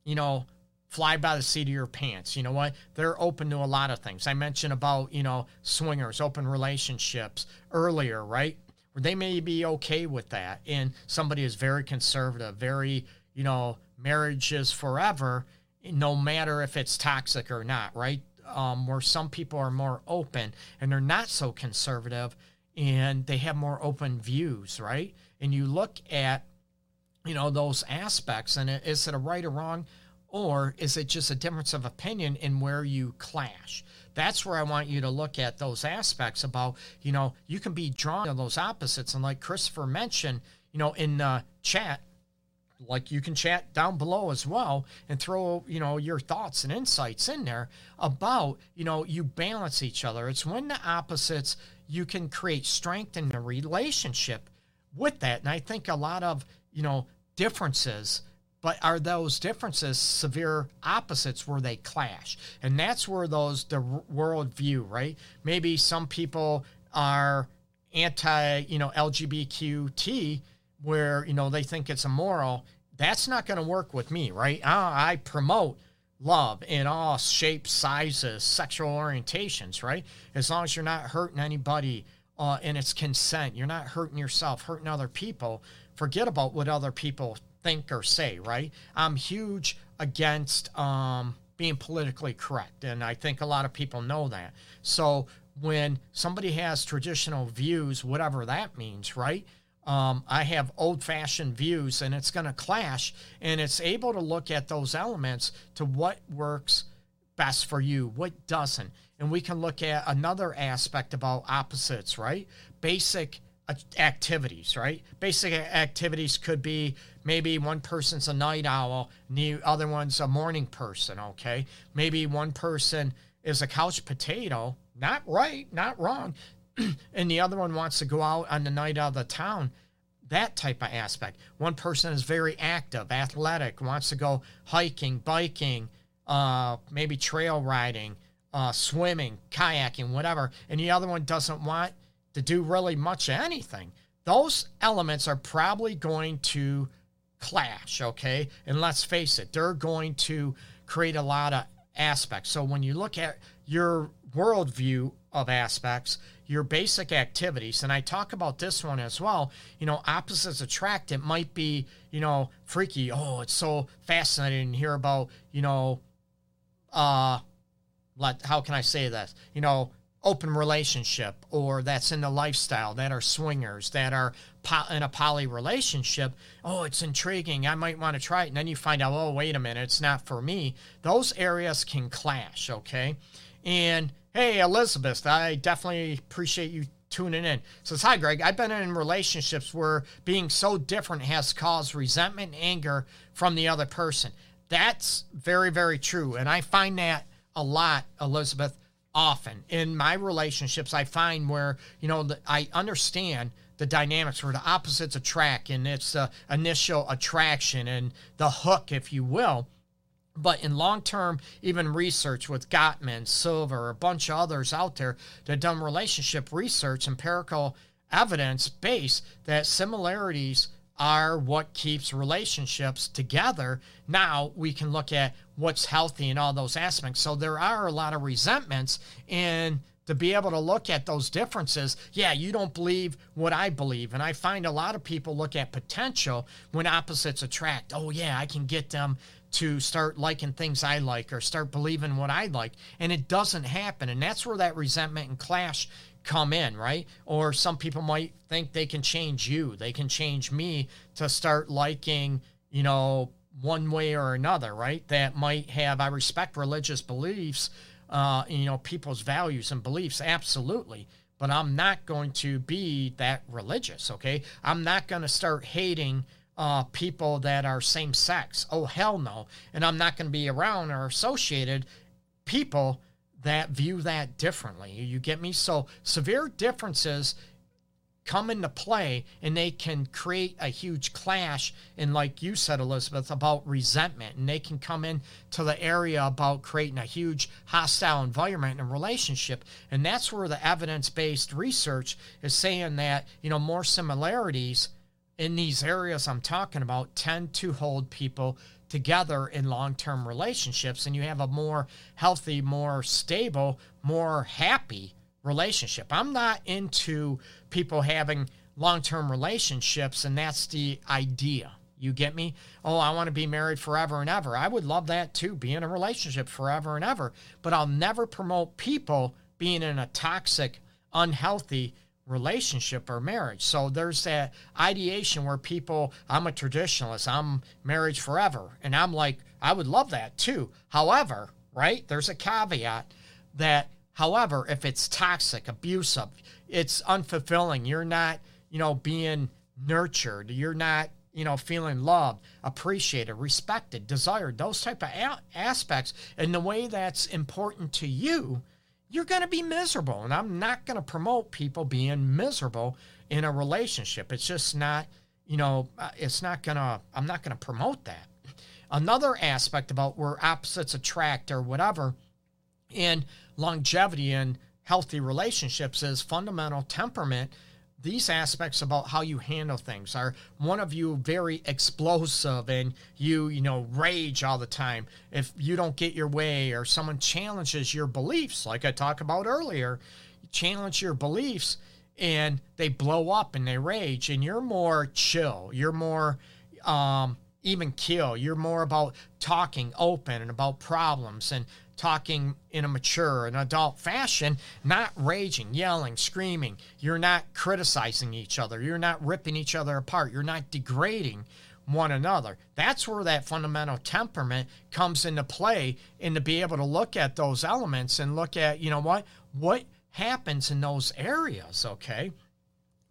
you 0.03 0.15
know, 0.15 0.45
fly 0.89 1.17
by 1.17 1.35
the 1.35 1.41
seat 1.41 1.63
of 1.63 1.73
your 1.73 1.87
pants. 1.87 2.37
You 2.37 2.43
know 2.43 2.53
what? 2.53 2.73
They're 2.93 3.21
open 3.21 3.49
to 3.49 3.57
a 3.57 3.65
lot 3.65 3.91
of 3.91 3.99
things. 3.99 4.27
I 4.27 4.33
mentioned 4.33 4.71
about, 4.71 5.13
you 5.13 5.23
know, 5.23 5.47
swingers, 5.61 6.21
open 6.21 6.47
relationships 6.47 7.47
earlier, 7.71 8.23
right? 8.23 8.57
Where 8.93 9.01
they 9.01 9.15
may 9.15 9.41
be 9.41 9.65
okay 9.65 10.05
with 10.05 10.29
that. 10.29 10.61
And 10.65 10.93
somebody 11.05 11.43
is 11.43 11.55
very 11.55 11.83
conservative, 11.83 12.55
very, 12.55 13.05
you 13.33 13.43
know, 13.43 13.77
marriage 13.97 14.53
is 14.53 14.71
forever, 14.71 15.45
no 15.83 16.15
matter 16.15 16.61
if 16.61 16.77
it's 16.77 16.97
toxic 16.97 17.51
or 17.51 17.63
not, 17.63 17.95
right? 17.95 18.21
Um, 18.47 18.87
where 18.87 19.01
some 19.01 19.29
people 19.29 19.59
are 19.59 19.71
more 19.71 20.01
open 20.07 20.53
and 20.79 20.91
they're 20.91 21.01
not 21.01 21.27
so 21.27 21.51
conservative 21.51 22.37
and 22.77 23.25
they 23.25 23.37
have 23.37 23.55
more 23.55 23.79
open 23.81 24.19
views, 24.19 24.79
right? 24.79 25.13
and 25.41 25.53
you 25.53 25.65
look 25.65 25.99
at 26.11 26.45
you 27.25 27.33
know 27.33 27.49
those 27.49 27.83
aspects 27.89 28.57
and 28.57 28.69
is 28.69 29.07
it 29.07 29.13
a 29.13 29.17
right 29.17 29.45
or 29.45 29.49
wrong 29.49 29.85
or 30.27 30.75
is 30.77 30.97
it 30.97 31.07
just 31.07 31.31
a 31.31 31.35
difference 31.35 31.73
of 31.73 31.85
opinion 31.85 32.35
in 32.37 32.59
where 32.59 32.83
you 32.83 33.13
clash 33.17 33.83
that's 34.13 34.45
where 34.45 34.57
i 34.57 34.63
want 34.63 34.87
you 34.87 35.01
to 35.01 35.09
look 35.09 35.39
at 35.39 35.57
those 35.57 35.83
aspects 35.83 36.43
about 36.43 36.75
you 37.01 37.11
know 37.11 37.33
you 37.47 37.59
can 37.59 37.73
be 37.73 37.89
drawn 37.89 38.27
to 38.27 38.33
those 38.33 38.57
opposites 38.57 39.13
and 39.13 39.23
like 39.23 39.39
christopher 39.39 39.87
mentioned 39.87 40.41
you 40.71 40.79
know 40.79 40.93
in 40.93 41.19
uh, 41.19 41.41
chat 41.61 42.01
like 42.87 43.11
you 43.11 43.21
can 43.21 43.33
chat 43.33 43.73
down 43.73 43.97
below 43.97 44.31
as 44.31 44.45
well 44.45 44.85
and 45.07 45.19
throw 45.19 45.63
you 45.67 45.79
know 45.79 45.97
your 45.97 46.19
thoughts 46.19 46.63
and 46.63 46.73
insights 46.73 47.29
in 47.29 47.45
there 47.45 47.69
about 47.97 48.57
you 48.75 48.83
know 48.83 49.05
you 49.05 49.23
balance 49.23 49.81
each 49.81 50.03
other 50.03 50.27
it's 50.27 50.45
when 50.45 50.67
the 50.67 50.79
opposites 50.85 51.55
you 51.87 52.05
can 52.05 52.29
create 52.29 52.65
strength 52.65 53.17
in 53.17 53.29
the 53.29 53.39
relationship 53.39 54.49
with 54.95 55.19
that. 55.19 55.41
And 55.41 55.49
I 55.49 55.59
think 55.59 55.87
a 55.87 55.95
lot 55.95 56.23
of, 56.23 56.45
you 56.71 56.83
know, 56.83 57.07
differences, 57.35 58.21
but 58.61 58.77
are 58.83 58.99
those 58.99 59.39
differences 59.39 59.97
severe 59.97 60.67
opposites 60.83 61.47
where 61.47 61.61
they 61.61 61.75
clash? 61.77 62.37
And 62.63 62.79
that's 62.79 63.07
where 63.07 63.27
those, 63.27 63.65
the 63.65 63.81
world 63.81 64.53
view, 64.53 64.83
right? 64.83 65.17
Maybe 65.43 65.77
some 65.77 66.07
people 66.07 66.65
are 66.93 67.47
anti, 67.93 68.59
you 68.67 68.79
know, 68.79 68.91
LGBTQT, 68.95 70.41
where, 70.83 71.25
you 71.25 71.33
know, 71.33 71.49
they 71.49 71.63
think 71.63 71.89
it's 71.89 72.05
immoral. 72.05 72.65
That's 72.97 73.27
not 73.27 73.45
going 73.45 73.57
to 73.57 73.63
work 73.63 73.93
with 73.93 74.11
me, 74.11 74.31
right? 74.31 74.61
I, 74.65 75.11
I 75.11 75.15
promote 75.17 75.77
love 76.19 76.63
in 76.67 76.87
all 76.87 77.17
shapes, 77.17 77.71
sizes, 77.71 78.43
sexual 78.43 78.89
orientations, 78.89 79.83
right? 79.83 80.05
As 80.33 80.49
long 80.49 80.63
as 80.63 80.75
you're 80.75 80.83
not 80.83 81.01
hurting 81.01 81.39
anybody 81.39 82.05
uh, 82.37 82.57
and 82.61 82.77
it's 82.77 82.93
consent. 82.93 83.55
You're 83.55 83.67
not 83.67 83.87
hurting 83.87 84.17
yourself, 84.17 84.63
hurting 84.63 84.87
other 84.87 85.07
people. 85.07 85.63
Forget 85.95 86.27
about 86.27 86.53
what 86.53 86.67
other 86.67 86.91
people 86.91 87.37
think 87.63 87.91
or 87.91 88.03
say, 88.03 88.39
right? 88.39 88.71
I'm 88.95 89.15
huge 89.15 89.77
against 89.99 90.77
um, 90.77 91.35
being 91.57 91.77
politically 91.77 92.33
correct, 92.33 92.83
and 92.83 93.03
I 93.03 93.13
think 93.13 93.41
a 93.41 93.45
lot 93.45 93.65
of 93.65 93.71
people 93.71 94.01
know 94.01 94.27
that. 94.27 94.53
So 94.81 95.27
when 95.61 95.99
somebody 96.11 96.51
has 96.51 96.83
traditional 96.83 97.45
views, 97.45 98.03
whatever 98.03 98.45
that 98.45 98.77
means, 98.77 99.15
right? 99.15 99.45
Um, 99.85 100.23
I 100.27 100.43
have 100.43 100.71
old 100.77 101.03
fashioned 101.03 101.55
views 101.55 102.01
and 102.01 102.15
it's 102.15 102.31
going 102.31 102.47
to 102.47 102.53
clash, 102.53 103.13
and 103.39 103.61
it's 103.61 103.79
able 103.79 104.13
to 104.13 104.19
look 104.19 104.49
at 104.49 104.67
those 104.67 104.95
elements 104.95 105.51
to 105.75 105.85
what 105.85 106.17
works 106.33 106.85
best 107.35 107.65
for 107.67 107.79
you, 107.79 108.07
what 108.15 108.47
doesn't 108.47 108.91
and 109.19 109.31
we 109.31 109.41
can 109.41 109.61
look 109.61 109.81
at 109.81 110.03
another 110.07 110.53
aspect 110.55 111.13
about 111.13 111.45
opposites, 111.47 112.17
right? 112.17 112.47
Basic 112.81 113.39
activities, 113.97 114.75
right? 114.77 115.01
Basic 115.19 115.53
activities 115.53 116.37
could 116.37 116.61
be 116.61 116.95
maybe 117.23 117.57
one 117.57 117.81
person's 117.81 118.27
a 118.27 118.33
night 118.33 118.65
owl 118.65 119.09
the 119.29 119.57
other 119.63 119.87
one's 119.87 120.19
a 120.19 120.27
morning 120.27 120.67
person, 120.67 121.19
okay? 121.19 121.65
Maybe 121.93 122.27
one 122.27 122.51
person 122.51 123.13
is 123.43 123.61
a 123.61 123.67
couch 123.67 124.05
potato, 124.05 124.75
not 124.95 125.23
right, 125.25 125.67
not 125.71 125.99
wrong, 125.99 126.35
and 127.13 127.29
the 127.31 127.39
other 127.39 127.57
one 127.57 127.73
wants 127.73 127.99
to 127.99 128.05
go 128.05 128.21
out 128.21 128.47
on 128.49 128.63
the 128.63 128.71
night 128.71 128.97
out 128.97 129.09
of 129.09 129.13
the 129.13 129.23
town. 129.23 129.71
That 130.29 130.55
type 130.55 130.81
of 130.81 130.89
aspect. 130.91 131.37
One 131.57 131.75
person 131.75 132.11
is 132.13 132.23
very 132.23 132.57
active, 132.57 133.11
athletic, 133.11 133.79
wants 133.79 134.09
to 134.09 134.15
go 134.15 134.41
hiking, 134.63 135.19
biking, 135.19 135.89
uh, 136.25 136.77
maybe 136.91 137.15
trail 137.15 137.61
riding, 137.61 138.15
uh, 138.53 138.71
swimming, 138.71 139.37
kayaking, 139.51 140.09
whatever, 140.09 140.51
and 140.69 140.79
the 140.79 140.91
other 140.91 141.07
one 141.07 141.25
doesn't 141.25 141.63
want 141.63 141.93
to 142.35 142.41
do 142.41 142.61
really 142.61 142.95
much 142.95 143.29
anything, 143.29 143.91
those 144.25 144.67
elements 144.81 145.27
are 145.27 145.35
probably 145.37 145.95
going 145.95 146.37
to 146.39 146.87
clash, 147.39 148.01
okay? 148.01 148.49
And 148.65 148.81
let's 148.81 149.03
face 149.03 149.39
it, 149.39 149.53
they're 149.53 149.73
going 149.73 150.15
to 150.15 150.55
create 150.85 151.15
a 151.15 151.21
lot 151.21 151.53
of 151.53 151.63
aspects. 151.95 152.49
So 152.49 152.63
when 152.63 152.83
you 152.83 152.93
look 152.93 153.17
at 153.17 153.37
your 153.65 154.11
worldview 154.35 155.13
of 155.31 155.47
aspects, 155.47 156.17
your 156.47 156.63
basic 156.63 157.11
activities, 157.11 157.83
and 157.83 157.91
I 157.91 158.01
talk 158.01 158.33
about 158.33 158.59
this 158.59 158.83
one 158.83 158.99
as 158.99 159.19
well, 159.19 159.51
you 159.79 159.85
know, 159.85 160.01
opposites 160.05 160.61
attract. 160.61 161.11
It 161.11 161.23
might 161.23 161.53
be, 161.53 161.87
you 162.11 162.19
know, 162.19 162.49
freaky. 162.63 163.11
Oh, 163.11 163.41
it's 163.41 163.53
so 163.53 163.87
fascinating 164.01 164.71
to 164.71 164.77
hear 164.77 164.93
about, 164.93 165.29
you 165.51 165.61
know, 165.61 165.99
uh, 166.93 167.39
like 168.17 168.41
how 168.43 168.61
can 168.61 168.73
I 168.73 168.81
say 168.81 169.09
this? 169.09 169.33
You 169.53 169.61
know, 169.61 169.91
open 170.25 170.49
relationship 170.49 171.35
or 171.51 171.83
that's 171.83 172.11
in 172.11 172.21
the 172.21 172.29
lifestyle 172.29 172.95
that 172.95 173.11
are 173.11 173.21
swingers 173.21 173.91
that 173.91 174.11
are 174.11 174.33
po- 174.63 174.91
in 174.91 175.03
a 175.03 175.09
poly 175.09 175.45
relationship. 175.45 176.33
Oh 176.63 176.83
it's 176.83 177.03
intriguing. 177.03 177.67
I 177.67 177.75
might 177.75 177.99
want 177.99 178.15
to 178.15 178.21
try 178.21 178.45
it. 178.45 178.47
And 178.47 178.57
then 178.57 178.65
you 178.65 178.75
find 178.75 179.03
out 179.03 179.13
oh 179.13 179.31
wait 179.31 179.55
a 179.55 179.59
minute 179.59 179.83
it's 179.83 180.01
not 180.01 180.25
for 180.25 180.41
me. 180.41 180.73
Those 181.03 181.31
areas 181.37 181.83
can 181.83 182.09
clash 182.09 182.71
okay? 182.71 183.15
And 183.63 184.11
hey 184.35 184.59
elizabeth 184.59 185.25
i 185.25 185.55
definitely 185.55 186.19
appreciate 186.19 186.69
you 186.69 186.83
tuning 187.09 187.45
in. 187.45 187.61
Says 187.83 188.01
hi 188.01 188.17
greg. 188.17 188.41
I've 188.41 188.57
been 188.57 188.71
in 188.71 188.91
relationships 188.91 189.73
where 189.73 190.03
being 190.25 190.49
so 190.49 190.77
different 190.77 191.21
has 191.21 191.53
caused 191.53 191.95
resentment 191.95 192.53
and 192.53 192.61
anger 192.61 193.05
from 193.31 193.55
the 193.55 193.69
other 193.69 193.85
person. 193.85 194.33
That's 194.67 195.23
very 195.33 195.71
very 195.71 195.97
true 195.97 196.35
and 196.35 196.49
i 196.49 196.59
find 196.59 196.99
that 196.99 197.25
a 197.55 197.63
lot 197.63 198.03
elizabeth 198.19 198.77
often. 199.13 199.63
In 199.69 199.95
my 199.95 200.15
relationships 200.15 200.93
i 200.93 201.05
find 201.05 201.47
where 201.47 201.77
you 202.01 202.09
know 202.09 202.27
i 202.45 202.67
understand 202.73 203.51
the 203.77 203.85
dynamics 203.85 204.43
where 204.43 204.51
the 204.51 204.65
opposites 204.65 205.15
attract 205.15 205.69
and 205.69 205.87
it's 205.87 206.11
the 206.11 206.29
initial 206.49 207.09
attraction 207.09 207.87
and 207.87 208.13
the 208.35 208.49
hook 208.49 208.91
if 208.91 209.13
you 209.13 209.23
will 209.23 209.67
but 210.35 210.63
in 210.63 210.77
long 210.77 211.01
term, 211.01 211.39
even 211.61 211.93
research 211.93 212.49
with 212.49 212.69
Gottman, 212.69 213.27
Silver, 213.27 213.89
a 213.89 213.95
bunch 213.95 214.29
of 214.29 214.37
others 214.37 214.73
out 214.73 214.95
there 214.97 215.17
that 215.45 215.59
done 215.59 215.81
relationship 215.81 216.51
research, 216.51 217.07
empirical 217.07 217.75
evidence 218.11 218.69
base 218.69 219.21
that 219.45 219.65
similarities 219.65 220.67
are 220.97 221.37
what 221.37 221.73
keeps 221.73 222.13
relationships 222.13 223.07
together. 223.07 223.81
Now 224.07 224.51
we 224.55 224.73
can 224.73 224.91
look 224.91 225.11
at 225.11 225.35
what's 225.55 225.85
healthy 225.85 226.29
in 226.29 226.37
all 226.37 226.53
those 226.53 226.77
aspects. 226.77 227.19
So 227.19 227.35
there 227.35 227.59
are 227.59 227.87
a 227.87 227.91
lot 227.91 228.13
of 228.13 228.23
resentments 228.23 228.99
and 229.27 229.79
to 230.05 230.15
be 230.15 230.33
able 230.33 230.51
to 230.51 230.59
look 230.59 230.89
at 230.89 231.05
those 231.05 231.29
differences, 231.29 231.97
yeah, 232.13 232.31
you 232.31 232.51
don't 232.51 232.73
believe 232.73 233.17
what 233.33 233.53
I 233.53 233.69
believe. 233.69 234.13
And 234.13 234.21
I 234.21 234.33
find 234.33 234.65
a 234.65 234.71
lot 234.71 234.95
of 234.95 235.03
people 235.03 235.35
look 235.35 235.55
at 235.55 235.71
potential 235.71 236.47
when 236.71 236.85
opposites 236.85 237.41
attract. 237.41 237.91
Oh, 237.93 238.11
yeah, 238.11 238.37
I 238.37 238.45
can 238.45 238.65
get 238.65 238.91
them 238.91 239.17
to 239.55 239.79
start 239.79 240.17
liking 240.17 240.53
things 240.53 240.83
I 240.83 240.99
like 240.99 241.31
or 241.33 241.41
start 241.41 241.71
believing 241.71 242.17
what 242.17 242.29
I 242.29 242.47
like. 242.47 242.73
And 242.99 243.11
it 243.11 243.27
doesn't 243.27 243.63
happen. 243.63 244.09
And 244.09 244.21
that's 244.21 244.45
where 244.45 244.57
that 244.57 244.75
resentment 244.75 245.29
and 245.29 245.39
clash 245.39 245.89
come 246.23 246.53
in, 246.53 246.75
right? 246.75 247.07
Or 247.25 247.53
some 247.53 247.77
people 247.77 248.01
might 248.01 248.33
think 248.49 248.73
they 248.73 248.85
can 248.85 249.01
change 249.01 249.47
you, 249.47 249.75
they 249.75 249.93
can 249.93 250.09
change 250.09 250.51
me 250.51 250.89
to 251.15 251.29
start 251.29 251.69
liking, 251.69 252.41
you 252.69 252.83
know, 252.83 253.31
one 253.61 253.89
way 253.91 254.15
or 254.15 254.33
another, 254.33 254.75
right? 254.75 255.07
That 255.07 255.35
might 255.35 255.69
have, 255.69 256.01
I 256.01 256.07
respect 256.07 256.57
religious 256.57 257.01
beliefs, 257.01 257.69
uh, 258.09 258.43
you 258.49 258.65
know, 258.65 258.77
people's 258.77 259.21
values 259.21 259.71
and 259.71 259.81
beliefs, 259.81 260.19
absolutely. 260.19 261.07
But 261.37 261.51
I'm 261.51 261.75
not 261.75 262.05
going 262.05 262.31
to 262.31 262.59
be 262.59 263.13
that 263.17 263.43
religious, 263.49 264.09
okay? 264.11 264.43
I'm 264.63 264.83
not 264.83 265.07
going 265.07 265.21
to 265.21 265.27
start 265.27 265.65
hating 265.65 266.25
uh, 266.57 266.83
people 266.83 267.39
that 267.39 267.65
are 267.65 267.81
same 267.81 268.13
sex. 268.13 268.65
Oh, 268.71 268.85
hell 268.85 269.17
no. 269.17 269.47
And 269.73 269.83
I'm 269.83 269.97
not 269.97 270.17
going 270.17 270.27
to 270.27 270.31
be 270.31 270.49
around 270.49 270.91
or 270.91 271.05
associated 271.05 271.85
people 272.45 273.01
that 273.43 273.69
view 273.69 274.01
that 274.01 274.37
differently. 274.37 274.91
You 274.91 275.19
get 275.19 275.41
me? 275.41 275.51
So 275.51 275.87
severe 276.03 276.47
differences 276.47 277.35
come 278.25 278.49
into 278.49 278.67
play 278.67 279.23
and 279.41 279.55
they 279.55 279.69
can 279.69 280.07
create 280.07 280.57
a 280.59 280.67
huge 280.67 281.13
clash 281.13 281.73
and 281.95 282.11
like 282.11 282.41
you 282.41 282.55
said 282.55 282.79
elizabeth 282.79 283.29
about 283.29 283.65
resentment 283.67 284.35
and 284.35 284.49
they 284.49 284.59
can 284.59 284.79
come 284.79 285.05
in 285.05 285.21
to 285.51 285.63
the 285.63 285.79
area 285.81 286.25
about 286.25 286.63
creating 286.63 286.97
a 286.97 287.05
huge 287.05 287.47
hostile 287.65 288.23
environment 288.23 288.79
and 288.79 288.91
relationship 288.91 289.63
and 289.91 290.03
that's 290.03 290.33
where 290.33 290.47
the 290.47 290.67
evidence-based 290.67 291.53
research 291.53 292.17
is 292.41 292.53
saying 292.53 292.95
that 292.95 293.27
you 293.43 293.49
know 293.49 293.59
more 293.59 293.83
similarities 293.83 294.89
in 295.37 295.55
these 295.55 295.83
areas 295.83 296.27
i'm 296.27 296.41
talking 296.41 296.81
about 296.81 297.15
tend 297.15 297.51
to 297.53 297.73
hold 297.73 298.09
people 298.09 298.57
together 298.87 299.47
in 299.47 299.65
long-term 299.65 300.27
relationships 300.27 301.05
and 301.05 301.15
you 301.15 301.21
have 301.21 301.41
a 301.41 301.47
more 301.47 301.87
healthy 302.15 302.61
more 302.61 303.03
stable 303.03 303.79
more 304.03 304.43
happy 304.43 305.13
relationship. 305.45 306.07
I'm 306.09 306.33
not 306.33 306.59
into 306.65 307.39
people 307.69 308.01
having 308.01 308.49
long-term 308.75 309.31
relationships 309.31 310.25
and 310.25 310.37
that's 310.37 310.67
the 310.67 310.99
idea. 311.09 311.71
You 311.97 312.11
get 312.11 312.35
me? 312.35 312.55
Oh 312.83 312.97
i 312.97 313.11
want 313.11 313.27
to 313.27 313.31
be 313.31 313.47
married 313.47 313.79
forever 313.79 314.19
and 314.19 314.29
ever. 314.29 314.57
I 314.57 314.67
would 314.67 314.83
love 314.83 315.07
that 315.07 315.33
too 315.33 315.55
be 315.55 315.73
in 315.73 315.83
a 315.83 315.87
relationship 315.87 316.49
forever 316.49 316.95
and 316.97 317.05
ever 317.05 317.31
but 317.61 317.71
i'll 317.71 317.87
never 317.87 318.27
promote 318.27 318.75
people 318.75 319.35
being 319.57 319.81
in 319.81 319.97
a 319.99 320.07
toxic 320.07 320.81
unhealthy 321.13 321.93
relationship 322.27 323.09
or 323.09 323.19
marriage. 323.19 323.63
So 323.63 323.89
there's 323.89 324.23
that 324.23 324.53
ideation 324.79 325.45
where 325.45 325.57
people, 325.57 326.13
I'm 326.29 326.47
a 326.47 326.51
traditionalist, 326.51 327.27
I'm 327.27 327.61
marriage 327.83 328.19
forever. 328.19 328.77
And 328.81 328.95
I'm 328.95 329.13
like, 329.13 329.37
I 329.61 329.73
would 329.73 329.87
love 329.87 330.09
that 330.11 330.37
too. 330.37 330.71
However, 330.89 331.49
right, 331.73 332.07
there's 332.07 332.29
a 332.29 332.35
caveat 332.35 333.13
that, 333.55 333.91
however, 334.13 334.65
if 334.67 334.85
it's 334.85 335.07
toxic, 335.07 335.67
abusive, 335.67 336.29
it's 336.67 337.01
unfulfilling, 337.03 337.87
you're 337.87 338.05
not, 338.05 338.39
you 338.69 338.79
know, 338.79 338.95
being 338.95 339.49
nurtured, 339.85 340.49
you're 340.49 340.73
not, 340.73 341.09
you 341.33 341.43
know, 341.43 341.57
feeling 341.57 341.99
loved, 341.99 342.41
appreciated, 342.63 343.33
respected, 343.35 344.07
desired, 344.07 344.57
those 344.57 344.81
type 344.81 345.03
of 345.03 345.09
a- 345.09 345.41
aspects, 345.53 346.13
and 346.37 346.53
the 346.53 346.59
way 346.59 346.87
that's 346.87 347.27
important 347.27 347.93
to 347.93 348.07
you 348.07 348.61
you're 349.09 349.25
going 349.25 349.41
to 349.41 349.47
be 349.47 349.61
miserable. 349.61 350.23
And 350.23 350.33
I'm 350.33 350.59
not 350.59 350.85
going 350.85 350.95
to 350.95 351.01
promote 351.01 351.51
people 351.51 351.85
being 351.85 352.35
miserable 352.35 352.97
in 353.29 353.43
a 353.43 353.51
relationship. 353.51 354.31
It's 354.31 354.45
just 354.45 354.75
not, 354.75 355.07
you 355.45 355.57
know, 355.57 355.89
uh, 355.97 356.09
it's 356.17 356.41
not 356.41 356.63
going 356.63 356.77
to, 356.77 357.01
I'm 357.13 357.25
not 357.25 357.43
going 357.43 357.57
to 357.57 357.65
promote 357.65 358.05
that. 358.05 358.27
Another 358.91 359.35
aspect 359.41 359.91
about 359.91 360.17
where 360.17 360.43
opposites 360.43 360.93
attract 360.93 361.51
or 361.51 361.61
whatever 361.61 362.15
in 362.89 363.25
longevity 363.57 364.31
and 364.31 364.57
healthy 364.83 365.19
relationships 365.19 366.03
is 366.03 366.21
fundamental 366.21 366.83
temperament 366.83 367.51
these 368.05 368.29
aspects 368.29 368.81
about 368.81 369.09
how 369.09 369.21
you 369.21 369.39
handle 369.39 369.77
things 369.77 370.15
are 370.15 370.33
one 370.57 370.79
of 370.79 370.93
you 370.93 371.17
very 371.17 371.61
explosive 371.65 372.69
and 372.69 372.93
you 373.17 373.49
you 373.49 373.61
know 373.61 373.85
rage 373.91 374.43
all 374.43 374.57
the 374.57 374.65
time. 374.65 375.07
If 375.31 375.51
you 375.57 375.75
don't 375.75 375.95
get 375.97 376.13
your 376.13 376.29
way 376.29 376.71
or 376.71 376.85
someone 376.85 377.19
challenges 377.19 377.93
your 377.93 378.07
beliefs 378.07 378.65
like 378.65 378.85
i 378.85 378.91
talked 378.91 379.19
about 379.19 379.45
earlier 379.45 379.99
challenge 380.51 381.01
your 381.01 381.13
beliefs 381.13 381.77
and 382.17 382.61
they 382.77 382.87
blow 382.87 383.29
up 383.29 383.55
and 383.55 383.67
they 383.67 383.77
rage 383.77 384.29
and 384.29 384.43
you're 384.43 384.61
more 384.61 385.07
chill. 385.13 385.69
You're 385.73 385.91
more 385.91 386.37
um, 386.85 387.37
even 387.63 387.91
kill. 387.91 388.37
You're 388.37 388.55
more 388.55 388.81
about 388.81 389.15
talking 389.39 389.93
open 389.97 390.41
and 390.41 390.49
about 390.49 390.79
problems 390.79 391.51
and 391.51 391.65
talking 391.97 392.55
in 392.71 392.85
a 392.85 392.89
mature 392.89 393.45
and 393.45 393.55
adult 393.55 393.99
fashion, 393.99 394.57
not 394.83 395.11
raging, 395.15 395.73
yelling, 395.73 396.17
screaming. 396.17 396.77
You're 396.99 397.19
not 397.19 397.53
criticizing 397.53 398.33
each 398.33 398.59
other. 398.59 398.81
You're 398.81 398.97
not 398.97 399.25
ripping 399.25 399.55
each 399.55 399.75
other 399.75 399.97
apart. 399.97 400.31
You're 400.31 400.43
not 400.43 400.71
degrading 400.71 401.45
one 401.85 402.11
another. 402.11 402.57
That's 402.75 403.07
where 403.07 403.23
that 403.23 403.45
fundamental 403.45 403.97
temperament 403.97 404.67
comes 404.91 405.25
into 405.25 405.43
play 405.43 405.97
and 406.19 406.35
to 406.35 406.41
be 406.41 406.61
able 406.61 406.77
to 406.77 406.83
look 406.83 407.15
at 407.15 407.35
those 407.35 407.63
elements 407.63 408.19
and 408.19 408.35
look 408.35 408.57
at, 408.57 408.79
you 408.79 408.89
know 408.89 409.01
what, 409.01 409.25
what 409.53 409.83
happens 410.11 410.71
in 410.71 410.81
those 410.81 411.13
areas, 411.17 411.85
okay? 411.85 412.31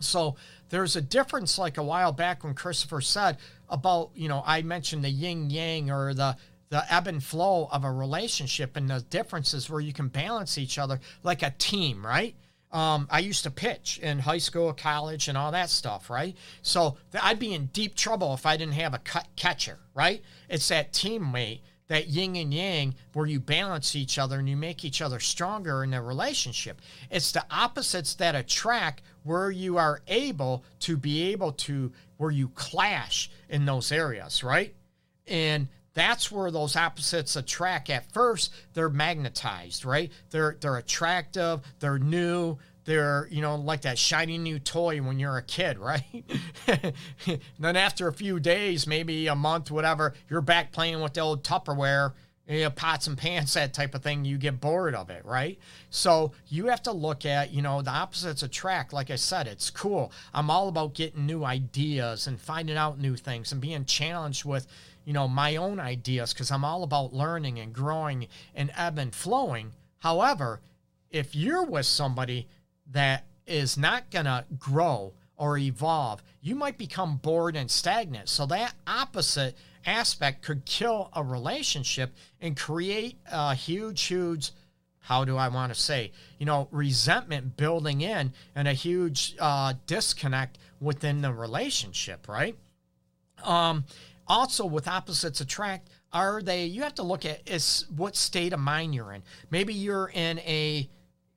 So 0.01 0.37
there's 0.71 0.97
a 0.97 1.01
difference 1.01 1.59
like 1.59 1.79
a 1.79 1.83
while 1.83 2.13
back 2.13 2.45
when 2.45 2.55
Christopher 2.55 3.01
said 3.01 3.39
about, 3.69 4.11
you 4.15 4.29
know, 4.29 4.43
I 4.45 4.63
mentioned 4.63 5.05
the 5.05 5.11
yin 5.11 5.51
yang 5.51 5.91
or 5.91 6.15
the 6.15 6.37
the 6.75 6.93
ebb 6.93 7.07
and 7.07 7.23
flow 7.23 7.69
of 7.71 7.85
a 7.85 7.93
relationship 7.93 8.77
and 8.77 8.91
the 8.91 9.01
differences 9.09 9.71
where 9.71 9.81
you 9.81 9.93
can 9.93 10.09
balance 10.09 10.59
each 10.59 10.77
other 10.77 10.99
like 11.23 11.45
a 11.45 11.55
team, 11.57 12.05
right? 12.05 12.35
Um, 12.73 13.07
I 13.13 13.21
used 13.21 13.45
to 13.45 13.51
pitch 13.53 14.01
in 14.03 14.19
high 14.19 14.39
school, 14.39 14.73
college, 14.73 15.29
and 15.29 15.39
all 15.39 15.53
that 15.53 15.71
stuff, 15.71 16.11
right? 16.11 16.37
So 16.63 16.97
I'd 17.23 17.39
be 17.39 17.55
in 17.55 17.67
deep 17.67 17.95
trouble 17.95 18.35
if 18.35 18.45
I 18.45 18.57
didn't 18.57 18.75
have 18.75 18.93
a 18.93 18.99
cut 18.99 19.29
catcher, 19.37 19.79
right? 19.95 20.21
It's 20.49 20.67
that 20.67 20.93
teammate, 20.93 21.61
that 21.87 22.09
yin 22.09 22.35
and 22.35 22.53
yang, 22.53 22.97
where 23.13 23.27
you 23.27 23.39
balance 23.39 23.95
each 23.95 24.19
other 24.19 24.41
and 24.41 24.49
you 24.49 24.57
make 24.57 24.85
each 24.85 25.01
other 25.01 25.21
stronger 25.21 25.85
in 25.85 25.95
a 25.95 26.03
relationship. 26.03 26.83
It's 27.09 27.31
the 27.31 27.45
opposites 27.53 28.17
that 28.17 28.35
attract 28.35 29.03
where 29.23 29.53
you 29.53 29.79
are 29.79 30.01
able 30.09 30.65
to 30.81 30.97
be 30.97 31.31
able 31.31 31.53
to, 31.53 31.93
where 32.17 32.33
you 32.33 32.49
clash 32.49 33.31
in 33.49 33.65
those 33.65 33.93
areas, 33.93 34.43
right? 34.43 34.75
And 35.29 35.69
that's 35.95 36.31
where 36.31 36.51
those 36.51 36.77
opposites 36.77 37.37
attract. 37.37 37.89
At 37.89 38.13
first, 38.13 38.53
they're 38.75 38.91
magnetized, 38.91 39.85
right? 39.85 40.13
They're 40.31 40.57
they're 40.61 40.77
attractive, 40.77 41.61
they're 41.79 41.99
new, 41.99 42.59
they're 42.85 43.29
you 43.31 43.41
know 43.41 43.57
like 43.57 43.83
that 43.83 43.99
shiny 43.99 44.39
new 44.39 44.59
toy 44.59 45.01
when 45.01 45.19
you're 45.19 45.37
a 45.37 45.43
kid 45.43 45.79
right 45.85 46.25
then 47.59 47.77
after 47.77 48.09
a 48.09 48.13
few 48.13 48.39
days 48.39 48.87
maybe 48.87 49.27
a 49.27 49.35
month 49.35 49.71
whatever 49.71 50.15
you're 50.29 50.41
back 50.41 50.73
playing 50.73 51.01
with 51.01 51.15
the 51.15 51.21
old 51.21 51.43
tupperware 51.43 52.13
Eh, 52.49 52.57
you 52.57 52.65
know, 52.65 52.71
pots 52.71 53.07
and 53.07 53.17
pans, 53.17 53.55
that 53.55 53.73
type 53.73 53.95
of 53.95 54.03
thing, 54.03 54.25
you 54.25 54.37
get 54.37 54.61
bored 54.61 54.95
of 54.95 55.09
it, 55.09 55.25
right? 55.25 55.59
So 55.91 56.33
you 56.49 56.67
have 56.67 56.83
to 56.83 56.93
look 56.93 57.25
at, 57.25 57.53
you 57.53 57.63
know, 57.63 57.81
the 57.81 57.91
opposites 57.91 58.43
attract. 58.43 58.93
Like 58.93 59.11
I 59.11 59.17
said, 59.17 59.47
it's 59.47 59.71
cool. 59.71 60.13
I'm 60.35 60.51
all 60.51 60.69
about 60.69 60.95
getting 60.95 61.27
new 61.27 61.45
ideas 61.45 62.27
and 62.27 62.39
finding 62.41 62.77
out 62.77 62.99
new 62.99 63.17
things 63.17 63.53
and 63.53 63.61
being 63.61 63.85
challenged 63.87 64.45
with, 64.45 64.67
you 65.05 65.13
know, 65.13 65.27
my 65.27 65.57
own 65.57 65.81
ideas 65.81 66.33
because 66.33 66.51
I'm 66.51 66.65
all 66.65 66.83
about 66.83 67.15
learning 67.15 67.59
and 67.59 67.73
growing 67.73 68.29
and 68.55 68.71
ebb 68.77 68.99
and 68.99 69.15
flowing. 69.15 69.73
However, 69.99 70.61
if 71.11 71.35
you're 71.35 71.65
with 71.65 71.87
somebody 71.87 72.49
that 72.91 73.25
is 73.47 73.79
not 73.79 74.11
going 74.11 74.27
to 74.27 74.45
grow 74.59 75.15
or 75.37 75.57
evolve, 75.57 76.23
you 76.43 76.55
might 76.55 76.77
become 76.77 77.17
bored 77.17 77.57
and 77.57 77.71
stagnant. 77.71 78.29
So 78.29 78.45
that 78.47 78.75
opposite 78.87 79.57
aspect 79.87 80.43
could 80.43 80.65
kill 80.65 81.11
a 81.13 81.23
relationship 81.23 82.15
and 82.41 82.57
create 82.57 83.19
a 83.31 83.55
huge, 83.55 84.03
huge, 84.03 84.53
how 85.01 85.25
do 85.25 85.37
I 85.37 85.49
want 85.49 85.75
to 85.75 85.81
say, 85.81 86.13
you 86.39 86.47
know, 86.47 86.69
resentment 86.71 87.57
building 87.57 88.01
in 88.01 88.33
and 88.55 88.69
a 88.69 88.73
huge 88.73 89.37
uh, 89.39 89.75
disconnect 89.87 90.59
within 90.81 91.23
the 91.23 91.33
relationship, 91.33 92.29
right? 92.29 92.57
Um, 93.43 93.85
also, 94.27 94.65
with 94.65 94.89
opposites 94.89 95.41
attract, 95.41 95.91
are 96.13 96.41
they, 96.41 96.65
you 96.67 96.83
have 96.83 96.95
to 96.95 97.03
look 97.03 97.25
at 97.25 97.49
is 97.49 97.87
what 97.95 98.17
state 98.17 98.53
of 98.53 98.61
mind 98.61 98.95
you're 98.95 99.13
in. 99.13 99.23
Maybe 99.51 99.75
you're 99.75 100.11
in 100.15 100.39
a 100.41 100.89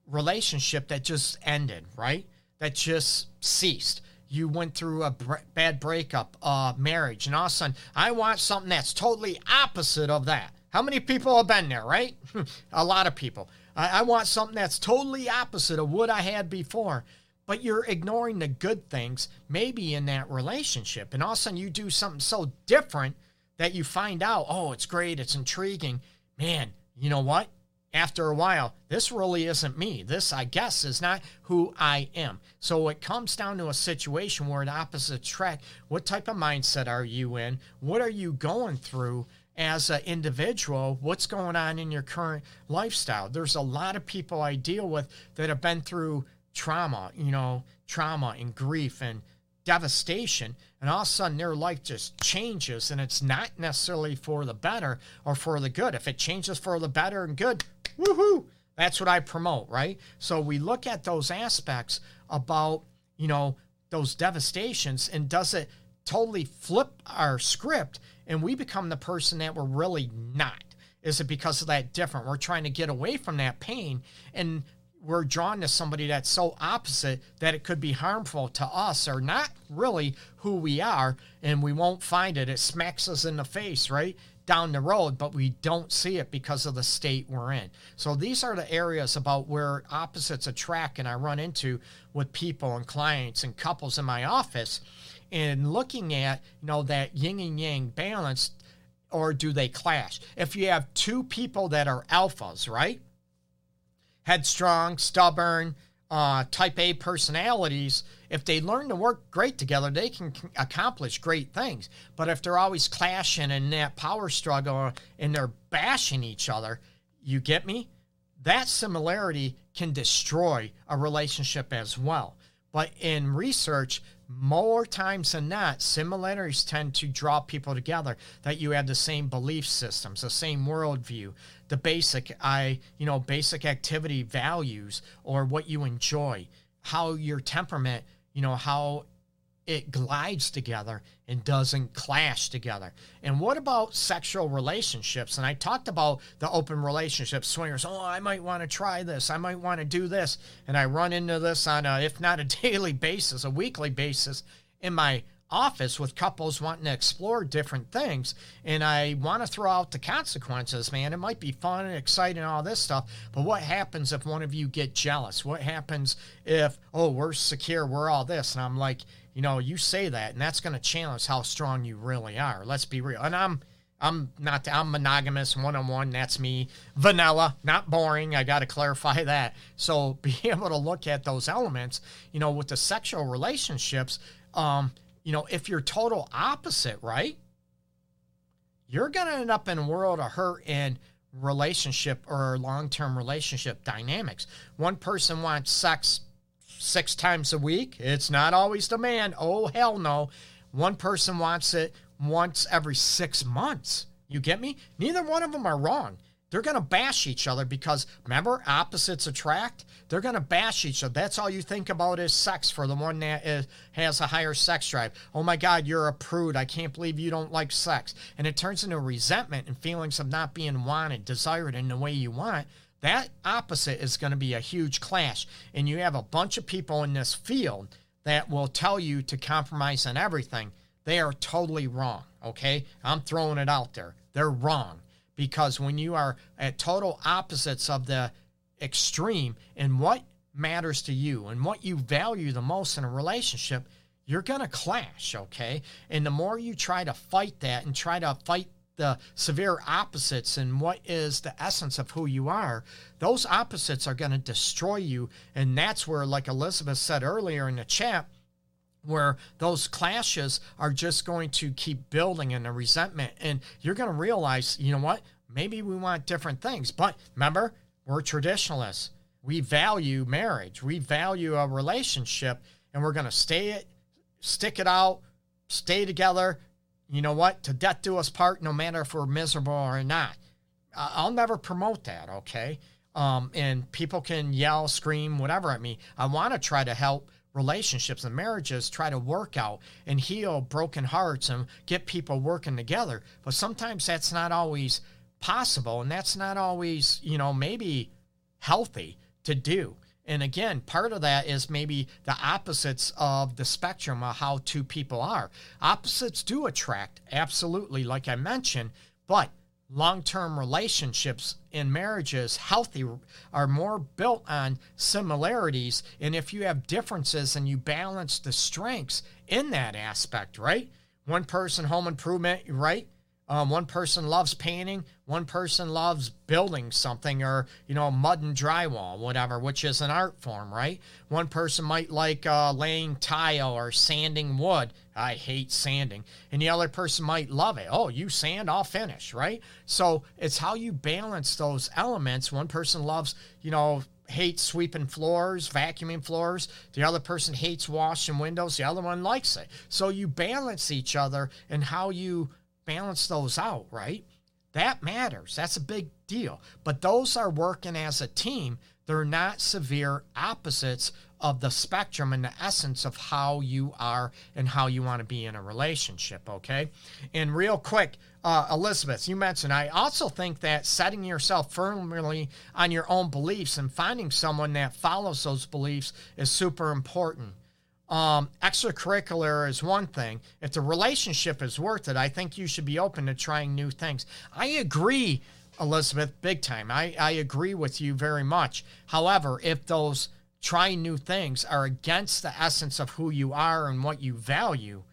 relationship 0.06 0.88
that 0.90 1.04
just 1.04 1.38
ended, 1.44 1.86
right? 1.98 2.26
That 2.60 2.76
just 2.76 3.28
ceased 3.42 4.02
you 4.30 4.48
went 4.48 4.76
through 4.76 5.04
a 5.04 5.16
bad 5.54 5.80
breakup, 5.80 6.38
uh, 6.42 6.74
marriage, 6.78 7.28
and 7.28 7.36
all 7.36 7.46
of 7.46 7.52
a 7.52 7.56
sudden, 7.56 7.76
I 7.96 8.12
want 8.12 8.40
something 8.40 8.70
that's 8.70 8.94
totally 8.94 9.40
opposite 9.52 10.10
of 10.10 10.26
that. 10.26 10.54
How 10.70 10.82
many 10.82 11.00
people 11.00 11.38
have 11.38 11.48
been 11.48 11.70
there, 11.70 11.86
right? 11.86 12.16
a 12.74 12.86
lot 12.86 13.08
of 13.08 13.16
people. 13.16 13.50
I-, 13.76 14.00
I 14.00 14.02
want 14.02 14.28
something 14.28 14.56
that's 14.56 14.80
totally 14.80 15.30
opposite 15.30 15.80
of 15.80 15.92
what 15.92 16.10
I 16.10 16.22
had 16.22 16.50
before. 16.50 17.04
But 17.46 17.64
you're 17.64 17.86
ignoring 17.86 18.40
the 18.40 18.50
good 18.50 18.90
things, 18.90 19.30
maybe 19.48 19.94
in 19.94 20.06
that 20.08 20.30
relationship. 20.30 21.14
And 21.14 21.24
all 21.24 21.32
of 21.32 21.38
a 21.38 21.42
sudden, 21.42 21.58
you 21.58 21.70
do 21.70 21.90
something 21.90 22.20
so 22.20 22.52
different 22.66 23.16
that 23.58 23.74
you 23.74 23.86
find 23.86 24.22
out, 24.22 24.46
oh, 24.50 24.74
it's 24.74 24.86
great, 24.86 25.20
it's 25.20 25.34
intriguing. 25.34 26.02
Man, 26.38 26.74
you 26.98 27.10
know 27.10 27.22
what? 27.22 27.48
After 27.98 28.28
a 28.28 28.36
while, 28.36 28.76
this 28.90 29.12
really 29.12 29.46
isn't 29.46 29.78
me. 29.78 30.04
This, 30.04 30.32
I 30.32 30.46
guess, 30.46 30.86
is 30.86 31.02
not 31.02 31.22
who 31.44 31.74
I 31.78 32.10
am. 32.16 32.40
So 32.60 32.88
it 32.90 33.02
comes 33.02 33.36
down 33.36 33.58
to 33.58 33.70
a 33.70 33.74
situation 33.74 34.48
where 34.48 34.62
an 34.62 34.70
opposite 34.70 35.24
track, 35.24 35.62
what 35.88 36.06
type 36.06 36.28
of 36.28 36.38
mindset 36.38 36.88
are 36.88 37.06
you 37.06 37.36
in? 37.38 37.60
What 37.80 38.02
are 38.02 38.10
you 38.10 38.34
going 38.34 38.78
through 38.78 39.26
as 39.58 39.90
an 39.90 40.02
individual? 40.06 40.98
What's 41.02 41.26
going 41.26 41.56
on 41.56 41.80
in 41.80 41.92
your 41.92 42.04
current 42.04 42.44
lifestyle? 42.68 43.30
There's 43.30 43.56
a 43.56 43.62
lot 43.62 43.96
of 43.96 44.06
people 44.06 44.42
I 44.42 44.56
deal 44.56 44.88
with 44.88 45.10
that 45.36 45.50
have 45.50 45.62
been 45.62 45.82
through 45.82 46.26
trauma, 46.54 47.12
you 47.16 47.32
know, 47.32 47.64
trauma 47.88 48.36
and 48.40 48.54
grief 48.54 49.02
and 49.02 49.22
devastation 49.68 50.56
and 50.80 50.90
all 50.90 51.02
of 51.02 51.04
a 51.04 51.06
sudden 51.06 51.38
their 51.38 51.54
life 51.54 51.84
just 51.84 52.18
changes 52.22 52.90
and 52.90 53.02
it's 53.02 53.22
not 53.22 53.52
necessarily 53.58 54.16
for 54.16 54.46
the 54.46 54.54
better 54.54 54.98
or 55.26 55.36
for 55.36 55.60
the 55.60 55.70
good. 55.70 55.94
If 55.94 56.08
it 56.08 56.18
changes 56.18 56.58
for 56.58 56.80
the 56.80 56.88
better 56.88 57.26
and 57.26 57.36
good 57.36 57.66
woohoo! 58.00 58.46
That's 58.78 59.02
what 59.02 59.10
i 59.10 59.20
promote 59.20 59.68
right? 59.70 60.00
So 60.20 60.40
we 60.40 60.58
look 60.58 60.88
at 60.88 61.04
those 61.04 61.30
aspects 61.30 62.00
about 62.30 62.84
you 63.18 63.28
know 63.28 63.58
those 63.90 64.16
devastations 64.16 65.10
and 65.10 65.28
does 65.28 65.54
it 65.54 65.70
totally 66.06 66.46
flip 66.46 67.04
our 67.06 67.38
script 67.38 68.00
and 68.26 68.42
we 68.42 68.56
become 68.56 68.88
the 68.88 68.96
person 68.96 69.40
that 69.40 69.54
we're 69.54 69.66
really 69.66 70.10
not? 70.34 70.64
Is 71.04 71.20
it 71.20 71.28
because 71.28 71.62
of 71.62 71.68
that 71.68 71.92
different? 71.92 72.26
We're 72.26 72.38
trying 72.38 72.64
to 72.64 72.70
get 72.70 72.88
away 72.88 73.18
from 73.18 73.36
that 73.38 73.60
pain 73.60 74.02
and 74.34 74.64
we're 75.08 75.24
drawn 75.24 75.62
to 75.62 75.68
somebody 75.70 76.08
that's 76.08 76.30
so 76.30 76.54
opposite 76.60 77.22
that 77.40 77.56
it 77.56 77.64
could 77.64 77.80
be 77.80 77.94
harmful 77.94 78.50
to 78.50 78.66
us 78.66 79.08
or 79.08 79.22
not 79.22 79.50
really 79.70 80.14
who 80.38 80.58
we 80.58 80.82
are 80.82 81.16
and 81.42 81.64
we 81.64 81.72
won't 81.72 82.04
find 82.04 82.38
it. 82.38 82.50
It 82.50 82.60
smacks 82.60 83.08
us 83.08 83.24
in 83.24 83.38
the 83.38 83.46
face 83.46 83.90
right 83.90 84.18
down 84.46 84.74
the 84.74 84.82
road 84.82 85.18
but 85.18 85.34
we 85.34 85.52
don't 85.62 85.94
see 85.94 86.18
it 86.18 86.30
because 86.30 86.66
of 86.66 86.76
the 86.76 86.84
state 86.84 87.26
we're 87.30 87.54
in. 87.54 87.70
So 87.96 88.16
these 88.16 88.44
are 88.44 88.56
the 88.56 88.70
areas 88.70 89.16
about 89.16 89.48
where 89.48 89.84
opposites 89.90 90.46
attract 90.46 91.00
and 91.00 91.08
i 91.08 91.16
run 91.16 91.40
into 91.40 91.80
with 92.14 92.34
people 92.34 92.76
and 92.76 92.86
clients 92.86 93.46
and 93.46 93.56
couples 93.56 93.98
in 93.98 94.04
my 94.04 94.26
office 94.26 94.82
and 95.32 95.72
looking 95.72 96.14
at 96.14 96.42
you 96.62 96.68
know 96.68 96.84
that 96.84 97.16
yin 97.16 97.40
and 97.40 97.60
yang 97.60 97.88
balance 97.90 98.52
or 99.10 99.34
do 99.34 99.54
they 99.54 99.70
clash? 99.70 100.20
If 100.36 100.58
you 100.58 100.68
have 100.68 100.94
two 100.94 101.24
people 101.24 101.70
that 101.70 101.88
are 101.88 102.04
alphas 102.12 102.70
right 102.70 103.00
headstrong, 104.28 104.98
stubborn, 104.98 105.74
uh, 106.12 106.44
type 106.52 106.78
A 106.80 106.94
personalities, 106.94 108.04
if 108.30 108.44
they 108.44 108.60
learn 108.60 108.90
to 108.90 108.96
work 108.96 109.32
great 109.32 109.58
together, 109.58 109.90
they 109.90 110.10
can 110.10 110.34
accomplish 110.58 111.20
great 111.20 111.54
things. 111.54 111.90
But 112.18 112.28
if 112.28 112.42
they're 112.42 112.58
always 112.58 112.90
clashing 112.90 113.52
in 113.52 113.70
that 113.70 113.96
power 113.96 114.28
struggle 114.28 114.92
and 115.18 115.34
they're 115.34 115.52
bashing 115.70 116.26
each 116.26 116.50
other, 116.50 116.82
you 117.24 117.40
get 117.40 117.66
me? 117.66 117.88
That 118.44 118.68
similarity 118.68 119.56
can 119.74 119.94
destroy 119.94 120.72
a 120.90 120.98
relationship 120.98 121.72
as 121.72 121.98
well. 121.98 122.36
But 122.74 122.92
in 123.00 123.34
research, 123.34 124.04
more 124.30 124.86
times 124.86 125.32
than 125.32 125.48
not, 125.48 125.82
similarities 125.82 126.64
tend 126.64 126.94
to 126.96 127.08
draw 127.08 127.40
people 127.40 127.74
together. 127.74 128.18
That 128.44 128.60
you 128.60 128.72
have 128.72 128.88
the 128.88 128.96
same 128.96 129.28
belief 129.28 129.66
systems, 129.66 130.22
the 130.22 130.30
same 130.30 130.66
worldview, 130.66 131.34
the 131.70 131.78
basic 131.78 132.36
I 132.42 132.80
you 132.98 133.06
know 133.06 133.20
basic 133.20 133.66
activity 133.66 134.24
values 134.24 135.02
or 135.24 135.46
what 135.46 135.70
you 135.70 135.84
enjoy, 135.84 136.48
how 136.82 137.14
your 137.14 137.40
temperament, 137.40 138.04
you 138.34 138.42
know 138.42 138.56
how 138.56 139.06
it 139.68 139.92
glides 139.92 140.50
together 140.50 141.04
and 141.28 141.44
doesn't 141.44 141.94
clash 141.94 142.50
together. 142.50 142.94
And 143.22 143.40
what 143.40 143.58
about 143.58 143.94
sexual 143.94 144.48
relationships? 144.48 145.38
And 145.38 145.46
I 145.46 145.54
talked 145.54 145.90
about 145.90 146.22
the 146.40 146.50
open 146.50 146.82
relationship 146.82 147.44
swingers. 147.44 147.84
Oh, 147.84 148.02
I 148.02 148.22
might 148.22 148.42
want 148.42 148.64
to 148.64 148.68
try 148.68 149.04
this. 149.04 149.30
I 149.30 149.36
might 149.36 149.60
want 149.60 149.80
to 149.80 149.86
do 149.86 150.08
this. 150.08 150.38
And 150.68 150.78
I 150.78 150.86
run 150.86 151.12
into 151.12 151.38
this 151.40 151.68
on 151.68 151.86
a, 151.86 152.00
if 152.00 152.22
not 152.22 152.40
a 152.40 152.44
daily 152.62 152.94
basis, 152.94 153.44
a 153.44 153.50
weekly 153.50 153.90
basis 153.90 154.44
in 154.80 154.94
my 154.94 155.24
office 155.50 156.00
with 156.00 156.16
couples 156.16 156.62
wanting 156.62 156.86
to 156.86 156.94
explore 156.94 157.44
different 157.44 157.92
things. 157.92 158.36
And 158.66 158.84
I 158.84 159.16
want 159.16 159.46
to 159.46 159.48
throw 159.48 159.70
out 159.70 159.92
the 159.92 160.00
consequences, 160.00 160.92
man. 160.92 161.14
It 161.14 161.18
might 161.18 161.40
be 161.40 161.52
fun 161.52 161.86
and 161.86 161.96
exciting, 161.96 162.42
and 162.42 162.52
all 162.52 162.64
this 162.64 162.80
stuff. 162.80 163.10
But 163.34 163.44
what 163.44 163.62
happens 163.62 164.12
if 164.12 164.26
one 164.26 164.44
of 164.44 164.54
you 164.54 164.68
get 164.68 164.94
jealous? 164.94 165.46
What 165.46 165.62
happens 165.62 166.18
if, 166.46 166.78
oh, 166.94 167.10
we're 167.12 167.34
secure, 167.34 167.86
we're 167.86 168.10
all 168.10 168.26
this? 168.26 168.56
And 168.56 168.64
I'm 168.64 168.78
like, 168.78 169.02
you 169.38 169.44
know, 169.44 169.60
you 169.60 169.78
say 169.78 170.10
that, 170.10 170.34
and 170.34 170.42
that's 170.42 170.62
going 170.62 170.74
to 170.74 170.80
challenge 170.80 171.28
how 171.28 171.44
strong 171.44 171.86
you 171.86 171.96
really 171.96 172.40
are. 172.40 172.66
Let's 172.66 172.86
be 172.86 173.02
real. 173.02 173.22
And 173.22 173.36
I'm, 173.36 173.62
I'm 174.02 174.32
not, 174.40 174.68
I'm 174.68 174.90
monogamous, 174.90 175.56
one 175.56 175.76
on 175.76 175.88
one. 175.88 176.10
That's 176.10 176.40
me. 176.40 176.70
Vanilla, 176.96 177.56
not 177.64 177.88
boring. 177.88 178.36
I 178.36 178.44
got 178.44 178.60
to 178.60 178.66
clarify 178.66 179.24
that. 179.26 179.56
So 179.76 180.14
be 180.24 180.36
able 180.46 180.70
to 180.70 180.76
look 180.76 181.06
at 181.06 181.24
those 181.24 181.48
elements, 181.48 182.02
you 182.32 182.40
know, 182.40 182.50
with 182.50 182.70
the 182.70 182.78
sexual 182.78 183.26
relationships, 183.26 184.18
um, 184.56 184.92
you 185.24 185.34
know, 185.34 185.46
if 185.52 185.70
you're 185.70 185.82
total 185.82 186.28
opposite, 186.34 186.98
right? 187.04 187.38
You're 188.88 189.10
going 189.10 189.28
to 189.28 189.34
end 189.34 189.52
up 189.52 189.68
in 189.68 189.78
a 189.78 189.86
world 189.86 190.20
of 190.20 190.32
hurt 190.32 190.64
and 190.66 190.98
relationship 191.32 192.26
or 192.28 192.58
long 192.58 192.90
term 192.90 193.16
relationship 193.16 193.84
dynamics. 193.84 194.48
One 194.78 194.96
person 194.96 195.44
wants 195.44 195.70
sex 195.70 196.22
six 196.80 197.16
times 197.16 197.54
a 197.54 197.58
week. 197.58 197.98
It's 198.00 198.30
not 198.30 198.54
always 198.54 198.88
the 198.88 198.98
man. 198.98 199.34
Oh, 199.40 199.68
hell 199.68 199.98
no. 199.98 200.30
One 200.72 200.96
person 200.96 201.40
wants 201.40 201.74
it 201.74 201.94
once 202.20 202.68
every 202.72 202.96
six 202.96 203.46
months. 203.46 204.08
You 204.28 204.40
get 204.40 204.60
me? 204.60 204.78
Neither 204.98 205.24
one 205.24 205.44
of 205.44 205.52
them 205.52 205.66
are 205.66 205.78
wrong. 205.78 206.18
They're 206.50 206.62
going 206.62 206.76
to 206.76 206.82
bash 206.82 207.28
each 207.28 207.46
other 207.46 207.66
because 207.66 208.08
remember, 208.24 208.64
opposites 208.66 209.28
attract. 209.28 209.84
They're 210.08 210.22
going 210.22 210.36
to 210.36 210.42
bash 210.42 210.86
each 210.86 211.04
other. 211.04 211.14
That's 211.14 211.38
all 211.38 211.50
you 211.50 211.62
think 211.62 211.90
about 211.90 212.20
is 212.20 212.34
sex 212.34 212.70
for 212.70 212.88
the 212.88 212.96
one 212.96 213.20
that 213.20 213.46
is, 213.46 213.68
has 213.92 214.22
a 214.22 214.28
higher 214.28 214.54
sex 214.54 214.88
drive. 214.90 215.12
Oh 215.36 215.44
my 215.44 215.58
God, 215.58 215.88
you're 215.88 216.08
a 216.08 216.14
prude. 216.14 216.56
I 216.56 216.64
can't 216.64 216.94
believe 216.94 217.20
you 217.20 217.30
don't 217.30 217.52
like 217.52 217.74
sex. 217.74 218.16
And 218.38 218.48
it 218.48 218.56
turns 218.56 218.86
into 218.86 218.98
resentment 218.98 219.68
and 219.68 219.78
feelings 219.78 220.22
of 220.22 220.30
not 220.30 220.54
being 220.54 220.86
wanted, 220.86 221.26
desired 221.26 221.76
in 221.76 221.90
the 221.90 221.98
way 221.98 222.14
you 222.14 222.32
want 222.32 222.68
that 223.02 223.30
opposite 223.46 224.02
is 224.02 224.18
going 224.18 224.32
to 224.32 224.38
be 224.38 224.54
a 224.54 224.60
huge 224.60 225.00
clash. 225.00 225.48
And 225.74 225.88
you 225.88 225.98
have 226.00 226.16
a 226.16 226.24
bunch 226.24 226.58
of 226.58 226.66
people 226.66 227.04
in 227.04 227.14
this 227.14 227.34
field 227.34 227.96
that 228.24 228.50
will 228.50 228.68
tell 228.68 229.00
you 229.00 229.22
to 229.24 229.38
compromise 229.38 230.06
on 230.06 230.18
everything. 230.18 230.72
They 231.06 231.20
are 231.20 231.34
totally 231.34 231.88
wrong. 231.88 232.24
Okay. 232.44 232.86
I'm 233.04 233.22
throwing 233.22 233.58
it 233.58 233.70
out 233.70 233.94
there. 233.94 234.16
They're 234.34 234.50
wrong 234.50 235.00
because 235.36 235.80
when 235.80 235.98
you 235.98 236.16
are 236.16 236.36
at 236.58 236.78
total 236.78 237.20
opposites 237.24 237.90
of 237.90 238.08
the 238.08 238.32
extreme 238.82 239.56
in 239.76 240.00
what 240.00 240.24
matters 240.54 241.04
to 241.04 241.14
you 241.14 241.48
and 241.48 241.64
what 241.64 241.86
you 241.86 241.96
value 241.96 242.52
the 242.52 242.62
most 242.62 242.98
in 242.98 243.04
a 243.04 243.10
relationship, 243.10 243.88
you're 244.26 244.42
going 244.42 244.60
to 244.60 244.68
clash. 244.68 245.36
Okay. 245.36 245.84
And 246.10 246.26
the 246.26 246.32
more 246.32 246.58
you 246.58 246.74
try 246.74 247.04
to 247.04 247.14
fight 247.14 247.60
that 247.62 247.86
and 247.86 247.96
try 247.96 248.20
to 248.20 248.38
fight 248.44 248.68
the 248.98 249.18
severe 249.36 249.78
opposites 249.88 250.58
and 250.58 250.82
what 250.82 251.00
is 251.06 251.42
the 251.42 251.62
essence 251.62 251.98
of 251.98 252.12
who 252.12 252.26
you 252.26 252.50
are, 252.50 252.84
those 253.20 253.46
opposites 253.46 254.06
are 254.08 254.14
going 254.14 254.32
to 254.32 254.38
destroy 254.38 254.98
you. 254.98 255.30
And 255.56 255.78
that's 255.78 256.08
where, 256.08 256.26
like 256.26 256.48
Elizabeth 256.48 256.98
said 256.98 257.24
earlier 257.24 257.70
in 257.70 257.78
the 257.78 257.86
chat, 257.86 258.28
where 259.06 259.38
those 259.60 259.88
clashes 259.88 260.60
are 260.78 260.92
just 260.92 261.26
going 261.26 261.50
to 261.52 261.72
keep 261.72 262.10
building 262.10 262.54
and 262.54 262.66
the 262.66 262.72
resentment. 262.72 263.32
And 263.40 263.62
you're 263.82 263.96
going 263.96 264.10
to 264.10 264.16
realize, 264.16 264.78
you 264.80 264.92
know 264.92 265.00
what? 265.00 265.22
Maybe 265.54 265.82
we 265.82 265.96
want 265.96 266.26
different 266.26 266.62
things. 266.62 266.92
But 266.92 267.16
remember, 267.36 267.74
we're 268.06 268.22
traditionalists. 268.22 269.12
We 269.44 269.62
value 269.62 270.26
marriage, 270.28 270.84
we 270.84 271.00
value 271.00 271.56
a 271.56 271.66
relationship, 271.66 272.62
and 272.94 273.02
we're 273.02 273.14
going 273.14 273.28
to 273.28 273.32
stay 273.32 273.70
it, 273.70 273.88
stick 274.42 274.78
it 274.78 274.88
out, 274.88 275.22
stay 275.70 276.04
together. 276.04 276.60
You 277.10 277.22
know 277.22 277.34
what? 277.34 277.64
To 277.64 277.74
death 277.74 278.02
do 278.02 278.18
us 278.18 278.30
part, 278.30 278.62
no 278.62 278.74
matter 278.74 279.02
if 279.02 279.14
we're 279.14 279.26
miserable 279.26 279.74
or 279.74 280.04
not. 280.04 280.36
I'll 280.96 281.32
never 281.32 281.58
promote 281.58 282.06
that, 282.06 282.30
okay? 282.30 282.80
Um, 283.16 283.52
and 283.54 283.90
people 283.92 284.22
can 284.22 284.54
yell, 284.54 284.88
scream, 284.88 285.38
whatever 285.38 285.72
at 285.72 285.82
me. 285.82 286.00
I 286.18 286.26
want 286.26 286.54
to 286.54 286.60
try 286.60 286.84
to 286.84 286.94
help 286.94 287.30
relationships 287.54 288.24
and 288.24 288.36
marriages 288.36 288.90
try 288.90 289.10
to 289.10 289.18
work 289.18 289.58
out 289.58 289.80
and 290.06 290.20
heal 290.20 290.62
broken 290.62 291.04
hearts 291.04 291.50
and 291.50 291.66
get 291.86 292.06
people 292.06 292.40
working 292.40 292.78
together. 292.78 293.24
But 293.44 293.56
sometimes 293.56 294.06
that's 294.06 294.32
not 294.32 294.52
always 294.52 295.02
possible 295.40 296.02
and 296.02 296.12
that's 296.12 296.36
not 296.36 296.58
always, 296.58 297.20
you 297.24 297.38
know, 297.38 297.54
maybe 297.54 298.12
healthy 298.60 299.18
to 299.44 299.56
do. 299.56 299.96
And 300.28 300.44
again, 300.44 300.82
part 300.82 301.14
of 301.14 301.22
that 301.22 301.48
is 301.48 301.70
maybe 301.70 302.08
the 302.26 302.36
opposites 302.44 303.14
of 303.18 303.56
the 303.56 303.64
spectrum 303.64 304.22
of 304.24 304.36
how 304.36 304.60
two 304.66 304.84
people 304.84 305.22
are. 305.22 305.50
Opposites 305.82 306.44
do 306.44 306.68
attract, 306.68 307.22
absolutely, 307.32 308.04
like 308.04 308.28
I 308.28 308.36
mentioned, 308.36 308.92
but 309.26 309.52
long 309.90 310.22
term 310.22 310.60
relationships 310.60 311.56
in 311.72 311.92
marriages, 311.92 312.58
healthy, 312.58 313.06
are 313.54 313.68
more 313.68 314.00
built 314.00 314.44
on 314.50 314.80
similarities. 314.98 316.04
And 316.20 316.36
if 316.36 316.54
you 316.54 316.66
have 316.66 316.88
differences 316.88 317.56
and 317.56 317.68
you 317.70 317.78
balance 317.78 318.38
the 318.40 318.52
strengths 318.52 319.24
in 319.48 319.70
that 319.72 319.96
aspect, 319.96 320.58
right? 320.58 320.90
One 321.26 321.46
person, 321.46 321.86
home 321.86 322.08
improvement, 322.08 322.64
right? 322.68 323.08
Um, 323.50 323.70
one 323.70 323.86
person 323.86 324.28
loves 324.28 324.54
painting, 324.54 325.06
one 325.26 325.46
person 325.46 325.90
loves 325.90 326.30
building 326.30 326.92
something 326.92 327.44
or, 327.44 327.68
you 327.88 327.96
know, 327.96 328.12
mud 328.12 328.42
and 328.42 328.56
drywall, 328.56 329.20
whatever, 329.20 329.58
which 329.58 329.86
is 329.86 330.02
an 330.02 330.12
art 330.12 330.42
form, 330.42 330.74
right? 330.74 331.00
One 331.30 331.48
person 331.48 331.86
might 331.86 332.12
like 332.12 332.46
uh, 332.46 332.74
laying 332.74 333.16
tile 333.16 333.74
or 333.74 333.92
sanding 333.94 334.58
wood. 334.58 334.92
I 335.16 335.34
hate 335.36 335.72
sanding. 335.72 336.26
And 336.52 336.62
the 336.62 336.70
other 336.70 336.90
person 336.90 337.24
might 337.24 337.50
love 337.50 337.78
it. 337.78 337.88
Oh, 337.90 338.10
you 338.10 338.28
sand, 338.28 338.70
I'll 338.70 338.84
finish, 338.84 339.34
right? 339.34 339.62
So 339.86 340.24
it's 340.38 340.58
how 340.58 340.76
you 340.76 340.92
balance 340.92 341.56
those 341.56 341.90
elements. 341.96 342.52
One 342.52 342.68
person 342.68 343.04
loves, 343.04 343.34
you 343.62 343.72
know, 343.72 344.04
hates 344.28 344.62
sweeping 344.62 345.08
floors, 345.08 345.70
vacuuming 345.70 346.24
floors. 346.24 346.68
The 346.94 347.04
other 347.04 347.22
person 347.22 347.54
hates 347.54 347.88
washing 347.88 348.40
windows. 348.40 348.76
The 348.76 348.84
other 348.84 349.02
one 349.02 349.24
likes 349.24 349.56
it. 349.56 349.70
So 349.88 350.10
you 350.10 350.28
balance 350.28 350.92
each 350.92 351.16
other 351.16 351.50
and 351.70 351.84
how 351.86 352.10
you 352.10 352.50
balance 352.88 353.28
those 353.28 353.60
out, 353.60 353.86
right? 353.92 354.26
That 354.72 355.04
matters. 355.04 355.56
That's 355.56 355.78
a 355.78 355.82
big 355.82 356.10
deal. 356.26 356.60
But 356.84 357.02
those 357.02 357.38
are 357.38 357.50
working 357.50 357.96
as 357.96 358.22
a 358.22 358.28
team. 358.28 358.80
They're 359.06 359.26
not 359.26 359.62
severe 359.62 360.24
opposites 360.36 361.12
of 361.40 361.60
the 361.60 361.70
spectrum 361.70 362.34
and 362.34 362.44
the 362.44 362.54
essence 362.62 363.06
of 363.06 363.16
how 363.16 363.62
you 363.62 363.94
are 364.00 364.32
and 364.56 364.68
how 364.68 364.88
you 364.88 365.04
want 365.04 365.20
to 365.20 365.26
be 365.26 365.46
in 365.46 365.56
a 365.56 365.62
relationship, 365.62 366.50
okay? 366.50 366.90
And 367.34 367.56
real 367.56 367.78
quick, 367.78 368.18
uh, 368.44 368.68
Elizabeth, 368.72 369.28
you 369.28 369.36
mentioned, 369.36 369.72
I 369.72 369.88
also 369.90 370.30
think 370.30 370.62
that 370.62 370.86
setting 370.86 371.24
yourself 371.24 371.72
firmly 371.72 372.50
on 372.74 372.92
your 372.92 373.06
own 373.10 373.30
beliefs 373.30 373.78
and 373.78 373.92
finding 373.92 374.32
someone 374.32 374.74
that 374.74 374.96
follows 374.96 375.44
those 375.44 375.66
beliefs 375.66 376.12
is 376.38 376.50
super 376.50 376.92
important. 376.92 377.54
Um, 378.10 378.50
extracurricular 378.64 379.68
is 379.68 379.84
one 379.84 380.08
thing. 380.08 380.40
If 380.62 380.72
the 380.72 380.82
relationship 380.82 381.62
is 381.62 381.80
worth 381.80 382.08
it, 382.08 382.16
I 382.16 382.30
think 382.30 382.58
you 382.58 382.68
should 382.68 382.86
be 382.86 383.00
open 383.00 383.26
to 383.26 383.34
trying 383.34 383.76
new 383.76 383.92
things. 383.92 384.26
I 384.56 384.68
agree, 384.68 385.42
Elizabeth, 385.80 386.42
big 386.42 386.62
time. 386.62 386.90
I, 386.90 387.16
I 387.20 387.32
agree 387.32 387.74
with 387.74 388.00
you 388.00 388.14
very 388.14 388.44
much. 388.44 388.86
However, 389.08 389.60
if 389.62 389.86
those 389.86 390.30
trying 390.62 391.02
new 391.02 391.18
things 391.18 391.66
are 391.66 391.84
against 391.86 392.44
the 392.44 392.62
essence 392.62 393.00
of 393.00 393.12
who 393.12 393.30
you 393.30 393.54
are 393.54 393.90
and 393.90 394.04
what 394.04 394.22
you 394.22 394.34
value 394.34 395.04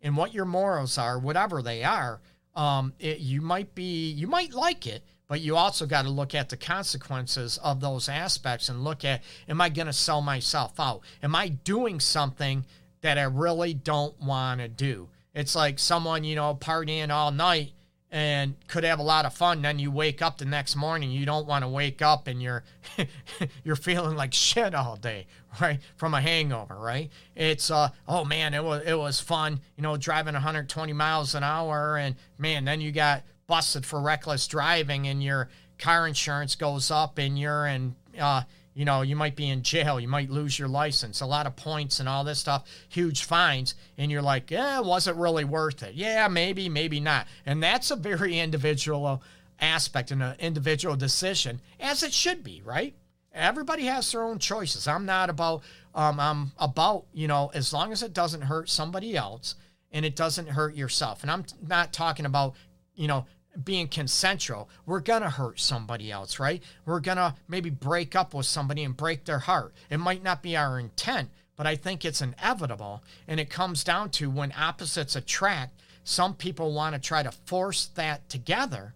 and 0.00 0.16
what 0.16 0.32
your 0.32 0.44
morals 0.44 0.96
are, 0.96 1.18
whatever 1.18 1.60
they 1.60 1.82
are, 1.82 2.20
um, 2.54 2.92
it, 3.00 3.18
you 3.18 3.40
might 3.40 3.74
be, 3.74 4.10
you 4.10 4.28
might 4.28 4.54
like 4.54 4.86
it, 4.86 5.02
but 5.34 5.40
you 5.40 5.56
also 5.56 5.84
got 5.84 6.02
to 6.02 6.10
look 6.10 6.32
at 6.32 6.48
the 6.48 6.56
consequences 6.56 7.58
of 7.58 7.80
those 7.80 8.08
aspects 8.08 8.68
and 8.68 8.84
look 8.84 9.04
at 9.04 9.20
am 9.48 9.60
I 9.60 9.68
going 9.68 9.88
to 9.88 9.92
sell 9.92 10.22
myself 10.22 10.78
out? 10.78 11.00
Am 11.24 11.34
I 11.34 11.48
doing 11.48 11.98
something 11.98 12.64
that 13.00 13.18
I 13.18 13.24
really 13.24 13.74
don't 13.74 14.16
want 14.20 14.60
to 14.60 14.68
do? 14.68 15.08
It's 15.34 15.56
like 15.56 15.80
someone, 15.80 16.22
you 16.22 16.36
know, 16.36 16.54
partying 16.54 17.10
all 17.10 17.32
night 17.32 17.72
and 18.12 18.54
could 18.68 18.84
have 18.84 19.00
a 19.00 19.02
lot 19.02 19.26
of 19.26 19.34
fun 19.34 19.60
then 19.60 19.80
you 19.80 19.90
wake 19.90 20.22
up 20.22 20.38
the 20.38 20.44
next 20.44 20.76
morning 20.76 21.10
you 21.10 21.26
don't 21.26 21.48
want 21.48 21.64
to 21.64 21.68
wake 21.68 22.00
up 22.00 22.28
and 22.28 22.40
you're 22.40 22.62
you're 23.64 23.74
feeling 23.74 24.16
like 24.16 24.32
shit 24.32 24.72
all 24.72 24.94
day 24.94 25.26
right 25.60 25.80
from 25.96 26.14
a 26.14 26.20
hangover 26.20 26.76
right 26.76 27.10
it's 27.34 27.72
uh 27.72 27.88
oh 28.06 28.24
man 28.24 28.54
it 28.54 28.62
was 28.62 28.84
it 28.86 28.96
was 28.96 29.18
fun 29.18 29.58
you 29.76 29.82
know 29.82 29.96
driving 29.96 30.34
120 30.34 30.92
miles 30.92 31.34
an 31.34 31.42
hour 31.42 31.96
and 31.96 32.14
man 32.38 32.64
then 32.64 32.80
you 32.80 32.92
got 32.92 33.24
busted 33.46 33.84
for 33.84 34.00
reckless 34.00 34.46
driving 34.46 35.06
and 35.06 35.22
your 35.22 35.48
car 35.78 36.06
insurance 36.06 36.56
goes 36.56 36.90
up 36.90 37.18
and 37.18 37.38
you're 37.38 37.66
in, 37.66 37.94
uh, 38.18 38.42
you 38.74 38.84
know, 38.84 39.02
you 39.02 39.14
might 39.16 39.36
be 39.36 39.48
in 39.48 39.62
jail, 39.62 40.00
you 40.00 40.08
might 40.08 40.30
lose 40.30 40.58
your 40.58 40.68
license, 40.68 41.20
a 41.20 41.26
lot 41.26 41.46
of 41.46 41.54
points 41.56 42.00
and 42.00 42.08
all 42.08 42.24
this 42.24 42.38
stuff, 42.38 42.64
huge 42.88 43.24
fines, 43.24 43.74
and 43.96 44.10
you're 44.10 44.22
like, 44.22 44.50
yeah, 44.50 44.80
was 44.80 45.06
it 45.06 45.14
really 45.14 45.44
worth 45.44 45.82
it? 45.82 45.94
Yeah, 45.94 46.26
maybe, 46.28 46.68
maybe 46.68 47.00
not. 47.00 47.26
And 47.46 47.62
that's 47.62 47.90
a 47.90 47.96
very 47.96 48.38
individual 48.38 49.22
aspect 49.60 50.10
and 50.10 50.22
an 50.22 50.36
individual 50.40 50.96
decision, 50.96 51.60
as 51.78 52.02
it 52.02 52.12
should 52.12 52.42
be, 52.42 52.62
right? 52.64 52.94
Everybody 53.32 53.84
has 53.84 54.10
their 54.10 54.22
own 54.22 54.38
choices. 54.38 54.86
I'm 54.88 55.06
not 55.06 55.30
about, 55.30 55.62
um, 55.94 56.18
I'm 56.18 56.52
about, 56.58 57.06
you 57.12 57.28
know, 57.28 57.50
as 57.54 57.72
long 57.72 57.92
as 57.92 58.02
it 58.02 58.12
doesn't 58.12 58.42
hurt 58.42 58.68
somebody 58.68 59.16
else 59.16 59.56
and 59.92 60.04
it 60.04 60.16
doesn't 60.16 60.48
hurt 60.48 60.74
yourself. 60.74 61.22
And 61.22 61.30
I'm 61.30 61.44
not 61.66 61.92
talking 61.92 62.26
about, 62.26 62.54
you 62.94 63.08
know, 63.08 63.26
being 63.62 63.88
consensual, 63.88 64.68
we're 64.84 65.00
gonna 65.00 65.30
hurt 65.30 65.60
somebody 65.60 66.10
else, 66.10 66.38
right? 66.38 66.62
We're 66.84 67.00
gonna 67.00 67.36
maybe 67.48 67.70
break 67.70 68.16
up 68.16 68.34
with 68.34 68.46
somebody 68.46 68.82
and 68.82 68.96
break 68.96 69.24
their 69.24 69.38
heart. 69.38 69.74
It 69.90 69.98
might 69.98 70.22
not 70.22 70.42
be 70.42 70.56
our 70.56 70.78
intent, 70.78 71.30
but 71.56 71.66
I 71.66 71.76
think 71.76 72.04
it's 72.04 72.20
inevitable. 72.20 73.04
And 73.28 73.38
it 73.38 73.50
comes 73.50 73.84
down 73.84 74.10
to 74.10 74.30
when 74.30 74.52
opposites 74.58 75.14
attract, 75.14 75.80
some 76.02 76.34
people 76.34 76.72
want 76.72 76.94
to 76.94 77.00
try 77.00 77.22
to 77.22 77.30
force 77.30 77.86
that 77.94 78.28
together 78.28 78.94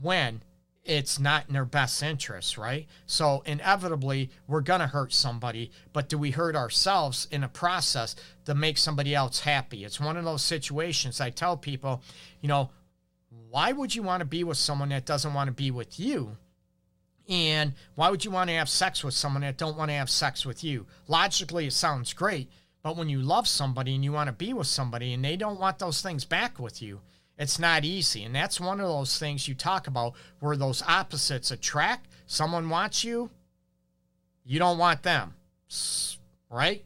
when 0.00 0.42
it's 0.84 1.18
not 1.18 1.46
in 1.48 1.52
their 1.52 1.66
best 1.66 2.02
interest, 2.02 2.56
right? 2.56 2.86
So 3.04 3.42
inevitably, 3.44 4.30
we're 4.46 4.62
going 4.62 4.80
to 4.80 4.86
hurt 4.86 5.12
somebody, 5.12 5.70
but 5.92 6.08
do 6.08 6.16
we 6.16 6.30
hurt 6.30 6.56
ourselves 6.56 7.28
in 7.30 7.44
a 7.44 7.48
process 7.48 8.16
to 8.46 8.54
make 8.54 8.78
somebody 8.78 9.14
else 9.14 9.40
happy? 9.40 9.84
It's 9.84 10.00
one 10.00 10.16
of 10.16 10.24
those 10.24 10.42
situations 10.42 11.20
I 11.20 11.28
tell 11.28 11.58
people, 11.58 12.02
you 12.40 12.48
know, 12.48 12.70
why 13.50 13.72
would 13.72 13.94
you 13.94 14.02
want 14.02 14.20
to 14.20 14.26
be 14.26 14.44
with 14.44 14.58
someone 14.58 14.90
that 14.90 15.06
doesn't 15.06 15.34
want 15.34 15.48
to 15.48 15.52
be 15.52 15.70
with 15.70 15.98
you? 15.98 16.36
And 17.28 17.74
why 17.94 18.10
would 18.10 18.24
you 18.24 18.30
want 18.30 18.48
to 18.50 18.56
have 18.56 18.68
sex 18.68 19.04
with 19.04 19.14
someone 19.14 19.42
that 19.42 19.58
don't 19.58 19.76
want 19.76 19.90
to 19.90 19.96
have 19.96 20.10
sex 20.10 20.46
with 20.46 20.64
you? 20.64 20.86
Logically, 21.08 21.66
it 21.66 21.72
sounds 21.72 22.12
great, 22.12 22.50
but 22.82 22.96
when 22.96 23.08
you 23.08 23.20
love 23.20 23.46
somebody 23.46 23.94
and 23.94 24.02
you 24.02 24.12
want 24.12 24.28
to 24.28 24.32
be 24.32 24.52
with 24.52 24.66
somebody 24.66 25.12
and 25.12 25.24
they 25.24 25.36
don't 25.36 25.60
want 25.60 25.78
those 25.78 26.00
things 26.00 26.24
back 26.24 26.58
with 26.58 26.80
you, 26.80 27.00
it's 27.38 27.58
not 27.58 27.84
easy. 27.84 28.24
And 28.24 28.34
that's 28.34 28.60
one 28.60 28.80
of 28.80 28.88
those 28.88 29.18
things 29.18 29.46
you 29.46 29.54
talk 29.54 29.86
about 29.86 30.14
where 30.40 30.56
those 30.56 30.82
opposites 30.82 31.50
attract. 31.50 32.08
Someone 32.26 32.68
wants 32.68 33.04
you, 33.04 33.30
you 34.44 34.58
don't 34.58 34.78
want 34.78 35.02
them, 35.02 35.34
right? 36.50 36.84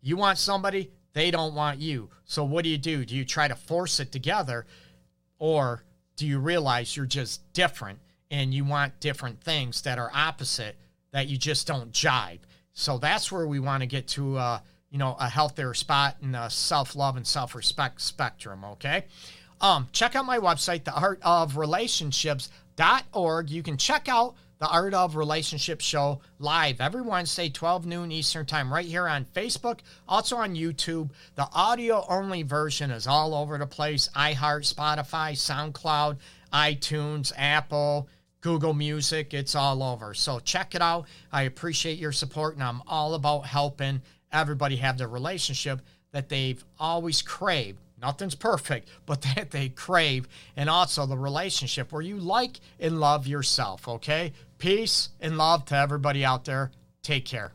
You 0.00 0.16
want 0.16 0.38
somebody, 0.38 0.90
they 1.12 1.30
don't 1.30 1.54
want 1.54 1.80
you. 1.80 2.10
So 2.24 2.44
what 2.44 2.62
do 2.62 2.70
you 2.70 2.78
do? 2.78 3.04
Do 3.04 3.16
you 3.16 3.24
try 3.24 3.48
to 3.48 3.56
force 3.56 4.00
it 4.00 4.12
together? 4.12 4.66
Or 5.38 5.82
do 6.16 6.26
you 6.26 6.38
realize 6.38 6.96
you're 6.96 7.04
just 7.06 7.52
different 7.52 7.98
and 8.30 8.54
you 8.54 8.64
want 8.64 9.00
different 9.00 9.42
things 9.42 9.82
that 9.82 9.98
are 9.98 10.10
opposite 10.14 10.76
that 11.12 11.26
you 11.28 11.36
just 11.36 11.66
don't 11.66 11.92
jibe? 11.92 12.40
So 12.72 12.96
that's 12.98 13.32
where 13.32 13.46
we 13.46 13.60
want 13.60 13.82
to 13.82 13.86
get 13.86 14.08
to, 14.08 14.36
uh, 14.36 14.60
you 14.90 14.98
know, 14.98 15.16
a 15.18 15.28
healthier 15.28 15.74
spot 15.74 16.16
in 16.22 16.32
the 16.32 16.48
self 16.48 16.96
love 16.96 17.16
and 17.16 17.26
self 17.26 17.54
respect 17.54 18.00
spectrum. 18.00 18.64
Okay. 18.64 19.04
Um, 19.60 19.88
check 19.92 20.14
out 20.14 20.24
my 20.26 20.38
website, 20.38 20.82
theartofrelationships.org. 20.82 23.50
You 23.50 23.62
can 23.62 23.78
check 23.78 24.06
out 24.08 24.34
the 24.58 24.68
Art 24.68 24.94
of 24.94 25.16
Relationship 25.16 25.80
show 25.80 26.20
live 26.38 26.80
every 26.80 27.02
Wednesday, 27.02 27.48
12 27.48 27.86
noon 27.86 28.10
Eastern 28.10 28.46
Time, 28.46 28.72
right 28.72 28.86
here 28.86 29.06
on 29.06 29.24
Facebook, 29.24 29.80
also 30.08 30.36
on 30.36 30.54
YouTube. 30.54 31.10
The 31.34 31.48
audio 31.52 32.04
only 32.08 32.42
version 32.42 32.90
is 32.90 33.06
all 33.06 33.34
over 33.34 33.58
the 33.58 33.66
place 33.66 34.08
iHeart, 34.16 34.72
Spotify, 34.72 35.32
SoundCloud, 35.32 36.18
iTunes, 36.52 37.32
Apple. 37.36 38.08
Google 38.42 38.74
Music, 38.74 39.34
it's 39.34 39.56
all 39.56 39.82
over. 39.82 40.14
So 40.14 40.38
check 40.38 40.76
it 40.76 40.82
out. 40.82 41.06
I 41.32 41.42
appreciate 41.42 41.98
your 41.98 42.12
support, 42.12 42.54
and 42.54 42.62
I'm 42.62 42.80
all 42.86 43.14
about 43.14 43.44
helping 43.44 44.02
everybody 44.30 44.76
have 44.76 44.98
the 44.98 45.08
relationship 45.08 45.80
that 46.12 46.28
they've 46.28 46.64
always 46.78 47.22
craved. 47.22 47.80
Nothing's 48.00 48.34
perfect, 48.34 48.88
but 49.06 49.22
that 49.22 49.50
they 49.50 49.70
crave, 49.70 50.28
and 50.56 50.70
also 50.70 51.06
the 51.06 51.18
relationship 51.18 51.92
where 51.92 52.02
you 52.02 52.18
like 52.18 52.60
and 52.78 53.00
love 53.00 53.26
yourself, 53.26 53.88
okay? 53.88 54.32
Peace 54.58 55.10
and 55.20 55.36
love 55.36 55.64
to 55.66 55.76
everybody 55.76 56.24
out 56.24 56.44
there. 56.44 56.70
Take 57.02 57.24
care. 57.24 57.52